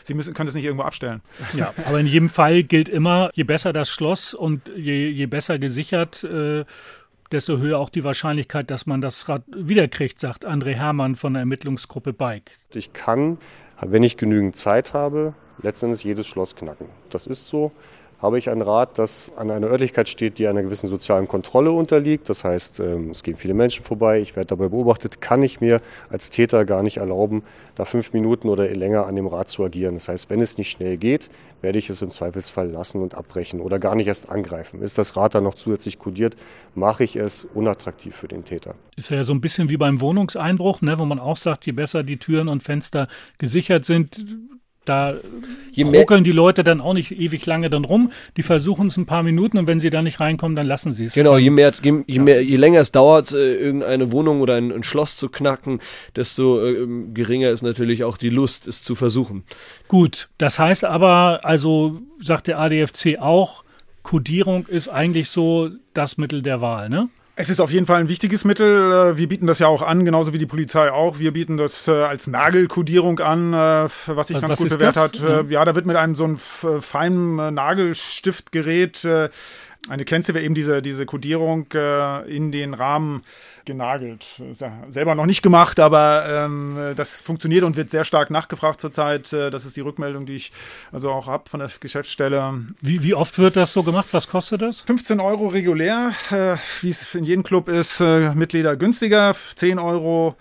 Sie 0.03 0.13
müssen, 0.13 0.33
können 0.33 0.47
das 0.47 0.55
nicht 0.55 0.65
irgendwo 0.65 0.83
abstellen. 0.83 1.21
Ja, 1.53 1.73
aber 1.85 1.99
in 1.99 2.07
jedem 2.07 2.29
Fall 2.29 2.63
gilt 2.63 2.89
immer, 2.89 3.29
je 3.33 3.43
besser 3.43 3.73
das 3.73 3.89
Schloss 3.89 4.33
und 4.33 4.69
je, 4.75 5.09
je 5.09 5.25
besser 5.25 5.59
gesichert, 5.59 6.25
desto 7.33 7.57
höher 7.57 7.79
auch 7.79 7.89
die 7.89 8.03
Wahrscheinlichkeit, 8.03 8.69
dass 8.71 8.85
man 8.85 9.01
das 9.01 9.27
Rad 9.27 9.43
wiederkriegt, 9.47 10.19
sagt 10.19 10.47
André 10.47 10.73
Hermann 10.73 11.15
von 11.15 11.33
der 11.33 11.41
Ermittlungsgruppe 11.41 12.13
Bike. 12.13 12.51
Ich 12.73 12.93
kann, 12.93 13.39
wenn 13.81 14.03
ich 14.03 14.17
genügend 14.17 14.55
Zeit 14.55 14.93
habe, 14.93 15.33
letztendlich 15.61 16.03
jedes 16.03 16.27
Schloss 16.27 16.55
knacken. 16.55 16.87
Das 17.09 17.27
ist 17.27 17.47
so 17.47 17.71
habe 18.23 18.39
ich 18.39 18.49
ein 18.49 18.61
Rad, 18.61 18.97
das 18.97 19.33
an 19.35 19.51
einer 19.51 19.67
Örtlichkeit 19.67 20.07
steht, 20.07 20.39
die 20.39 20.47
einer 20.47 20.63
gewissen 20.63 20.87
sozialen 20.87 21.27
Kontrolle 21.27 21.73
unterliegt. 21.73 22.29
Das 22.29 22.45
heißt, 22.45 22.79
ähm, 22.79 23.09
es 23.09 23.21
gehen 23.21 23.35
viele 23.35 23.53
Menschen 23.53 23.83
vorbei, 23.83 24.21
ich 24.21 24.37
werde 24.37 24.47
dabei 24.47 24.69
beobachtet, 24.69 25.19
kann 25.19 25.43
ich 25.43 25.59
mir 25.59 25.81
als 26.09 26.29
Täter 26.29 26.63
gar 26.63 26.83
nicht 26.83 26.97
erlauben, 26.97 27.43
da 27.75 27.83
fünf 27.83 28.13
Minuten 28.13 28.47
oder 28.47 28.69
länger 28.69 29.07
an 29.07 29.17
dem 29.17 29.27
Rad 29.27 29.49
zu 29.49 29.65
agieren. 29.65 29.95
Das 29.95 30.07
heißt, 30.07 30.29
wenn 30.29 30.39
es 30.39 30.57
nicht 30.57 30.71
schnell 30.71 30.97
geht, 30.97 31.29
werde 31.61 31.77
ich 31.77 31.89
es 31.89 32.01
im 32.01 32.11
Zweifelsfall 32.11 32.69
lassen 32.69 33.01
und 33.01 33.13
abbrechen 33.13 33.59
oder 33.59 33.77
gar 33.77 33.93
nicht 33.93 34.07
erst 34.07 34.29
angreifen. 34.29 34.81
Ist 34.81 34.97
das 34.97 35.17
Rad 35.17 35.35
dann 35.35 35.43
noch 35.43 35.55
zusätzlich 35.55 35.99
kodiert, 35.99 36.37
mache 36.75 37.03
ich 37.03 37.17
es 37.17 37.45
unattraktiv 37.53 38.15
für 38.15 38.29
den 38.29 38.45
Täter. 38.45 38.75
Ist 38.95 39.09
ja 39.09 39.25
so 39.25 39.33
ein 39.33 39.41
bisschen 39.41 39.67
wie 39.67 39.77
beim 39.77 39.99
Wohnungseinbruch, 39.99 40.81
ne, 40.81 40.97
wo 40.97 41.03
man 41.03 41.19
auch 41.19 41.37
sagt, 41.37 41.65
je 41.65 41.73
besser 41.73 42.03
die 42.03 42.17
Türen 42.17 42.47
und 42.47 42.63
Fenster 42.63 43.09
gesichert 43.37 43.83
sind, 43.83 44.23
Da 44.85 45.15
ruckeln 45.77 46.23
die 46.23 46.31
Leute 46.31 46.63
dann 46.63 46.81
auch 46.81 46.93
nicht 46.93 47.11
ewig 47.11 47.45
lange 47.45 47.69
dann 47.69 47.85
rum. 47.85 48.11
Die 48.35 48.43
versuchen 48.43 48.87
es 48.87 48.97
ein 48.97 49.05
paar 49.05 49.23
Minuten 49.23 49.57
und 49.57 49.67
wenn 49.67 49.79
sie 49.79 49.89
da 49.89 50.01
nicht 50.01 50.19
reinkommen, 50.19 50.55
dann 50.55 50.67
lassen 50.67 50.91
sie 50.91 51.05
es. 51.05 51.13
Genau, 51.13 51.37
je 51.37 51.49
mehr, 51.49 51.71
je, 51.81 52.03
je, 52.05 52.19
mehr, 52.19 52.43
je 52.43 52.57
länger 52.57 52.81
es 52.81 52.91
dauert, 52.91 53.31
äh, 53.31 53.55
irgendeine 53.55 54.11
Wohnung 54.11 54.41
oder 54.41 54.55
ein, 54.55 54.71
ein, 54.71 54.83
Schloss 54.83 55.17
zu 55.17 55.29
knacken, 55.29 55.79
desto 56.15 56.65
äh, 56.65 56.87
geringer 57.13 57.49
ist 57.49 57.61
natürlich 57.61 58.03
auch 58.03 58.17
die 58.17 58.29
Lust, 58.29 58.67
es 58.67 58.83
zu 58.83 58.95
versuchen. 58.95 59.43
Gut, 59.87 60.29
das 60.37 60.59
heißt 60.59 60.83
aber, 60.83 61.41
also 61.43 62.01
sagt 62.21 62.47
der 62.47 62.59
ADFC 62.59 63.19
auch, 63.19 63.63
Codierung 64.03 64.67
ist 64.67 64.89
eigentlich 64.89 65.29
so 65.29 65.69
das 65.93 66.17
Mittel 66.17 66.41
der 66.41 66.59
Wahl, 66.61 66.89
ne? 66.89 67.09
Es 67.35 67.49
ist 67.49 67.59
auf 67.59 67.71
jeden 67.71 67.87
Fall 67.87 67.99
ein 67.99 68.09
wichtiges 68.09 68.45
Mittel. 68.45 68.91
Äh, 69.13 69.17
wir 69.17 69.27
bieten 69.27 69.47
das 69.47 69.57
ja 69.57 69.67
auch 69.67 69.81
an, 69.81 70.05
genauso 70.05 70.33
wie 70.33 70.37
die 70.37 70.45
Polizei 70.45 70.91
auch. 70.91 71.17
Wir 71.17 71.33
bieten 71.33 71.57
das 71.57 71.87
äh, 71.87 71.91
als 71.91 72.27
Nagelkodierung 72.27 73.19
an, 73.19 73.53
äh, 73.53 73.89
was 74.05 74.27
sich 74.27 74.39
ganz 74.39 74.55
gut 74.57 74.69
bewährt 74.69 74.95
das? 74.95 75.03
hat. 75.03 75.19
Ja. 75.19 75.41
ja. 75.41 75.65
da 75.65 75.73
wird 75.73 75.87
mit 75.87 75.95
einem 75.95 76.13
so 76.13 76.25
einem 76.25 76.37
feinen 76.37 77.55
Nagelstiftgerät 77.55 79.07
eine 79.89 80.05
Kennziffer, 80.05 80.39
eben 80.39 80.55
diese, 80.55 80.81
diese 80.81 81.05
Codierung 81.05 81.67
in 82.27 82.51
den 82.51 82.73
Rahmen 82.73 83.23
genagelt. 83.65 84.41
Ja 84.59 84.73
selber 84.89 85.15
noch 85.15 85.25
nicht 85.25 85.41
gemacht, 85.41 85.79
aber 85.79 86.25
ähm, 86.27 86.93
das 86.95 87.19
funktioniert 87.19 87.63
und 87.63 87.75
wird 87.75 87.89
sehr 87.89 88.03
stark 88.03 88.29
nachgefragt 88.29 88.81
zurzeit. 88.81 89.31
Äh, 89.33 89.49
das 89.49 89.65
ist 89.65 89.75
die 89.75 89.81
Rückmeldung, 89.81 90.25
die 90.25 90.35
ich 90.35 90.51
also 90.91 91.11
auch 91.11 91.27
habe 91.27 91.49
von 91.49 91.59
der 91.59 91.69
Geschäftsstelle. 91.79 92.63
Wie, 92.81 93.03
wie 93.03 93.13
oft 93.13 93.37
wird 93.39 93.55
das 93.55 93.73
so 93.73 93.83
gemacht? 93.83 94.07
Was 94.11 94.27
kostet 94.27 94.61
das? 94.61 94.81
15 94.81 95.19
Euro 95.19 95.47
regulär, 95.47 96.13
äh, 96.31 96.55
wie 96.81 96.89
es 96.89 97.15
in 97.15 97.25
jedem 97.25 97.43
Club 97.43 97.69
ist. 97.69 97.99
Äh, 97.99 98.33
Mitglieder 98.33 98.75
günstiger, 98.75 99.35
10 99.55 99.79
Euro 99.79 100.35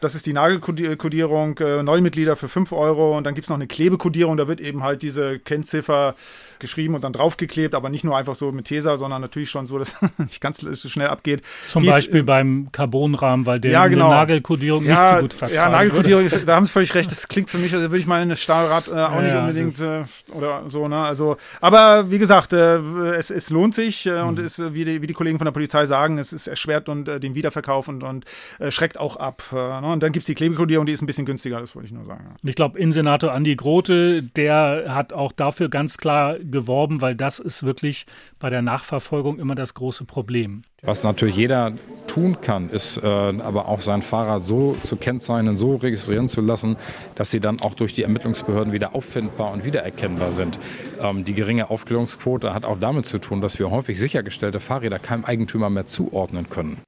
das 0.00 0.14
ist 0.14 0.26
die 0.26 0.32
Nagelkodierung, 0.32 1.58
äh, 1.58 1.82
Neumitglieder 1.82 2.36
für 2.36 2.48
5 2.48 2.70
Euro 2.70 3.16
und 3.16 3.24
dann 3.24 3.34
gibt 3.34 3.46
es 3.46 3.48
noch 3.48 3.56
eine 3.56 3.66
Klebekodierung, 3.66 4.36
da 4.36 4.46
wird 4.46 4.60
eben 4.60 4.84
halt 4.84 5.02
diese 5.02 5.40
Kennziffer 5.40 6.14
geschrieben 6.60 6.94
und 6.94 7.04
dann 7.04 7.12
draufgeklebt, 7.12 7.74
aber 7.74 7.88
nicht 7.88 8.04
nur 8.04 8.16
einfach 8.16 8.34
so 8.34 8.52
mit 8.52 8.66
Tesa, 8.66 8.96
sondern 8.96 9.20
natürlich 9.22 9.50
schon 9.50 9.66
so, 9.66 9.78
dass 9.78 9.96
nicht 10.18 10.40
ganz 10.40 10.58
so 10.58 10.88
schnell 10.88 11.08
abgeht. 11.08 11.42
Zum 11.68 11.82
die 11.82 11.88
Beispiel 11.88 12.20
ist, 12.20 12.26
beim 12.26 12.68
Carbonrahmen, 12.72 13.46
weil 13.46 13.60
der 13.60 13.70
ja, 13.70 13.86
genau. 13.88 14.10
Nagelkodierung 14.10 14.84
ja, 14.84 15.00
nicht 15.00 15.14
so 15.14 15.20
gut 15.22 15.34
vertragen 15.34 15.54
Ja, 15.54 15.68
Nagelkodierung, 15.70 16.30
da 16.46 16.56
haben 16.56 16.66
Sie 16.66 16.72
völlig 16.72 16.94
recht, 16.94 17.10
das 17.10 17.28
klingt 17.28 17.50
für 17.50 17.58
mich, 17.58 17.74
also 17.74 17.90
würde 17.90 17.98
ich 17.98 18.06
mal 18.06 18.20
eine 18.20 18.36
Stahlrad 18.36 18.88
äh, 18.88 18.92
auch 18.92 19.14
ja, 19.16 19.22
nicht 19.22 19.34
unbedingt 19.34 19.80
äh, 19.80 20.04
oder 20.34 20.64
so, 20.68 20.88
ne? 20.88 20.98
Also, 20.98 21.36
aber 21.60 22.10
wie 22.10 22.18
gesagt, 22.18 22.52
äh, 22.52 22.78
es, 23.16 23.30
es 23.30 23.50
lohnt 23.50 23.74
sich 23.74 24.06
äh, 24.06 24.22
mhm. 24.22 24.28
und 24.28 24.38
ist, 24.38 24.74
wie 24.74 24.84
die, 24.84 25.02
wie 25.02 25.06
die 25.06 25.14
Kollegen 25.14 25.38
von 25.38 25.44
der 25.44 25.52
Polizei 25.52 25.86
sagen, 25.86 26.18
es 26.18 26.32
ist 26.32 26.46
erschwert 26.46 26.88
und 26.88 27.08
äh, 27.08 27.20
den 27.20 27.34
Wiederverkauf 27.34 27.88
und, 27.88 28.02
und 28.02 28.24
schreckt 28.70 28.98
auch 28.98 29.16
ab. 29.16 29.42
Ne? 29.52 29.80
Und 29.80 30.02
dann 30.02 30.12
gibt 30.12 30.22
es 30.22 30.26
die 30.26 30.34
Klebekodierung, 30.34 30.86
die 30.86 30.92
ist 30.92 31.02
ein 31.02 31.06
bisschen 31.06 31.26
günstiger, 31.26 31.60
das 31.60 31.74
wollte 31.74 31.86
ich 31.86 31.92
nur 31.92 32.04
sagen. 32.04 32.34
Und 32.42 32.48
ich 32.48 32.54
glaube, 32.54 32.78
Innensenator 32.78 33.32
Andi 33.32 33.56
Grote, 33.56 34.22
der 34.22 34.86
hat 34.88 35.12
auch 35.12 35.32
dafür 35.32 35.68
ganz 35.68 35.98
klar 35.98 36.36
geworben, 36.50 37.00
weil 37.00 37.14
das 37.14 37.38
ist 37.38 37.62
wirklich 37.62 38.06
bei 38.38 38.50
der 38.50 38.62
Nachverfolgung 38.62 39.38
immer 39.38 39.54
das 39.54 39.74
große 39.74 40.04
Problem. 40.04 40.62
Was 40.82 41.02
natürlich 41.02 41.36
jeder 41.36 41.72
tun 42.06 42.40
kann, 42.40 42.70
ist 42.70 42.98
äh, 42.98 43.06
aber 43.06 43.66
auch 43.66 43.80
sein 43.80 44.02
Fahrrad 44.02 44.44
so 44.44 44.76
zu 44.82 44.96
kennzeichnen, 44.96 45.58
so 45.58 45.76
registrieren 45.76 46.28
zu 46.28 46.40
lassen, 46.40 46.76
dass 47.16 47.30
sie 47.30 47.40
dann 47.40 47.60
auch 47.60 47.74
durch 47.74 47.94
die 47.94 48.04
Ermittlungsbehörden 48.04 48.72
wieder 48.72 48.94
auffindbar 48.94 49.52
und 49.52 49.64
wiedererkennbar 49.64 50.32
sind. 50.32 50.58
Ähm, 51.00 51.24
die 51.24 51.34
geringe 51.34 51.70
Aufklärungsquote 51.70 52.54
hat 52.54 52.64
auch 52.64 52.78
damit 52.78 53.06
zu 53.06 53.18
tun, 53.18 53.40
dass 53.40 53.58
wir 53.58 53.70
häufig 53.70 53.98
sichergestellte 53.98 54.60
Fahrräder 54.60 54.98
keinem 54.98 55.24
Eigentümer 55.24 55.68
mehr 55.68 55.86
zuordnen 55.86 56.48
können. 56.48 56.78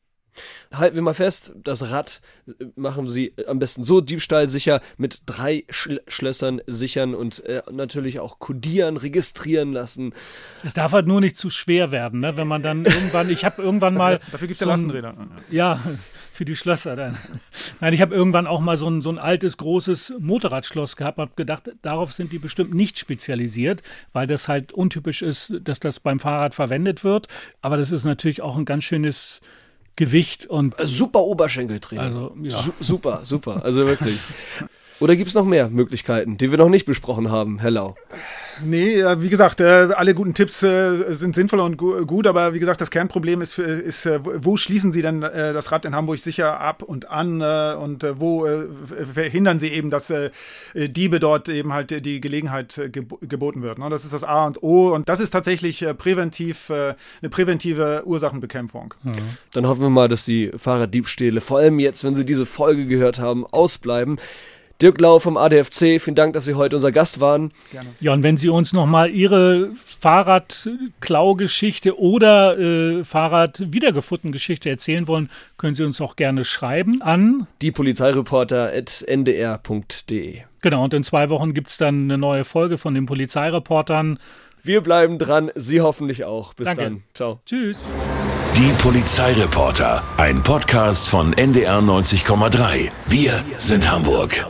Halten 0.73 0.95
wir 0.95 1.03
mal 1.03 1.15
fest, 1.15 1.53
das 1.63 1.91
Rad 1.91 2.21
äh, 2.47 2.67
machen 2.77 3.07
Sie 3.07 3.33
am 3.47 3.59
besten 3.59 3.85
so 3.85 4.01
diebstahlsicher 4.01 4.81
mit 4.97 5.23
drei 5.27 5.65
Schl 5.69 6.01
Schlössern 6.07 6.61
sichern 6.67 7.15
und 7.15 7.45
äh, 7.45 7.63
natürlich 7.71 8.21
auch 8.21 8.39
kodieren, 8.39 8.97
registrieren 8.97 9.73
lassen. 9.73 10.15
Es 10.65 10.75
darf 10.75 10.93
halt 10.93 11.07
nur 11.07 11.21
nicht 11.21 11.37
zu 11.37 11.51
schwer 11.51 11.91
werden, 11.91 12.21
ne? 12.21 12.37
wenn 12.37 12.49
man 12.49 12.63
dann 12.63 12.85
irgendwann, 12.85 13.31
ich 13.31 13.45
habe 13.45 13.63
irgendwann 13.63 13.95
mal. 13.95 14.21
Dafür 14.33 14.49
gibt 14.49 14.61
es 14.61 14.65
so 14.65 14.67
ja 14.67 14.73
Lastenräder. 14.73 15.15
Ja, 15.51 15.81
für 16.41 16.47
die 16.47 16.57
Schlösser 16.57 16.97
dann. 16.97 17.19
Nein, 17.81 17.93
ich 17.93 18.01
habe 18.01 18.15
irgendwann 18.15 18.47
auch 18.47 18.61
mal 18.61 18.79
so 18.79 18.89
ein, 18.89 19.03
so 19.03 19.11
ein 19.11 19.19
altes, 19.19 19.59
großes 19.59 20.15
Motorradschloss 20.21 20.97
gehabt, 20.97 21.19
habe 21.19 21.33
gedacht, 21.37 21.71
darauf 21.83 22.15
sind 22.15 22.33
die 22.33 22.39
bestimmt 22.39 22.73
nicht 22.73 22.99
spezialisiert, 22.99 23.83
weil 24.15 24.27
das 24.27 24.49
halt 24.49 24.73
untypisch 24.73 25.21
ist, 25.21 25.61
dass 25.65 25.81
das 25.81 26.01
beim 26.01 26.19
Fahrrad 26.19 26.55
verwendet 26.55 27.05
wird. 27.05 27.29
Aber 27.61 27.77
das 27.77 27.93
ist 27.93 28.05
natürlich 28.05 28.41
auch 28.41 28.57
ein 28.57 28.65
ganz 28.65 28.85
schönes 28.85 29.43
Gewicht 29.97 30.47
und. 30.47 30.75
Super 30.83 31.21
Oberschenkeltraining. 31.21 32.05
Also, 32.05 32.35
ja. 32.43 32.57
Su 32.57 32.73
super, 32.81 33.21
super. 33.23 33.65
Also 33.65 33.87
wirklich. 33.87 34.19
Oder 35.01 35.17
gibt 35.17 35.29
es 35.29 35.35
noch 35.35 35.47
mehr 35.47 35.71
Möglichkeiten, 35.71 36.37
die 36.37 36.51
wir 36.51 36.59
noch 36.59 36.69
nicht 36.69 36.85
besprochen 36.85 37.31
haben, 37.31 37.59
Herr 37.59 37.71
Lau? 37.71 37.95
Nee, 38.63 39.03
wie 39.17 39.31
gesagt, 39.31 39.61
äh, 39.61 39.89
alle 39.95 40.13
guten 40.13 40.35
Tipps 40.35 40.63
äh, 40.63 41.15
sind 41.15 41.35
sinnvoll 41.35 41.61
und 41.61 41.79
gut, 41.79 42.27
aber 42.27 42.53
wie 42.53 42.61
gesagt, 42.61 42.83
das 42.83 42.91
Kernproblem 42.91 43.41
ist, 43.41 43.59
ist 43.59 44.05
äh, 44.05 44.21
wo 44.23 44.59
schließen 44.59 44.93
Sie 44.93 45.01
denn 45.01 45.23
das 45.23 45.73
Rad 45.73 45.87
in 45.87 45.95
Hamburg 45.95 46.19
sicher 46.19 46.61
ab 46.61 46.83
und 46.83 47.11
an 47.11 47.41
und 47.41 48.05
wo 48.19 48.47
verhindern 49.15 49.59
Sie 49.59 49.69
eben, 49.69 49.89
dass 49.89 50.13
Diebe 50.75 51.21
dort 51.21 51.49
eben 51.49 51.73
halt 51.73 52.05
die 52.05 52.21
Gelegenheit 52.21 52.79
geboten 52.93 53.63
wird. 53.63 53.79
Ne? 53.79 53.89
Das 53.89 54.05
ist 54.05 54.13
das 54.13 54.25
A 54.25 54.47
und 54.47 54.63
O 54.63 54.93
und 54.93 55.09
das 55.09 55.21
ist 55.21 55.31
tatsächlich 55.31 55.87
präventiv, 55.97 56.71
eine 56.71 57.31
präventive 57.31 58.03
Ursachenbekämpfung. 58.05 58.93
Mhm. 59.03 59.13
Dann 59.55 59.67
hoffen 59.67 59.80
wir 59.83 59.91
mal, 59.91 60.09
dass 60.09 60.25
die 60.25 60.51
Fahrraddiebstähle, 60.57 61.41
vor 61.41 61.59
allem 61.59 61.79
jetzt, 61.79 62.05
wenn 62.05 62.15
Sie 62.15 62.25
diese 62.25 62.47
Folge 62.47 62.87
gehört 62.87 63.19
haben, 63.19 63.47
ausbleiben. 63.47 64.19
Dirk 64.81 65.01
Lau 65.01 65.19
vom 65.19 65.37
ADFC, 65.37 66.01
vielen 66.01 66.15
Dank, 66.15 66.33
dass 66.33 66.45
Sie 66.47 66.55
heute 66.55 66.77
unser 66.77 66.91
Gast 66.91 67.21
waren. 67.21 67.53
Gerne. 67.71 67.91
Ja, 68.01 68.15
und 68.15 68.23
wenn 68.23 68.39
Sie 68.39 68.49
uns 68.49 68.73
nochmal 68.73 69.11
Ihre 69.11 69.73
Fahrradklaugeschichte 69.75 71.99
oder 71.99 72.59
äh, 72.59 73.05
Fahrrad-Wiedergefunden-Geschichte 73.05 74.71
erzählen 74.71 75.07
wollen, 75.07 75.29
können 75.59 75.75
Sie 75.75 75.85
uns 75.85 76.01
auch 76.01 76.17
gerne 76.17 76.47
schreiben 76.47 77.03
an 77.03 77.47
die 77.61 77.73
Polizeireporter.ndr.de. 77.73 80.39
Genau, 80.63 80.85
und 80.85 80.95
in 80.95 81.05
zwei 81.05 81.29
Wochen 81.29 81.53
gibt 81.53 81.69
es 81.69 81.77
dann 81.77 82.05
eine 82.05 82.17
neue 82.17 82.45
Folge 82.45 82.79
von 82.79 82.95
den 82.95 83.05
Polizeireportern. 83.05 84.19
Wir 84.63 84.83
bleiben 84.83 85.19
dran, 85.19 85.51
Sie 85.55 85.83
hoffentlich 85.83 86.25
auch. 86.25 86.55
Bis 86.55 86.65
Danke. 86.67 86.83
dann. 86.83 87.03
Ciao. 87.15 87.41
Tschüss. 87.45 87.91
Die 88.57 88.73
Polizeireporter, 88.79 90.03
ein 90.17 90.43
Podcast 90.43 91.09
von 91.09 91.33
NDR 91.33 91.79
90,3. 91.79 92.91
Wir 93.07 93.45
sind 93.57 93.91
Hamburg. 93.91 94.45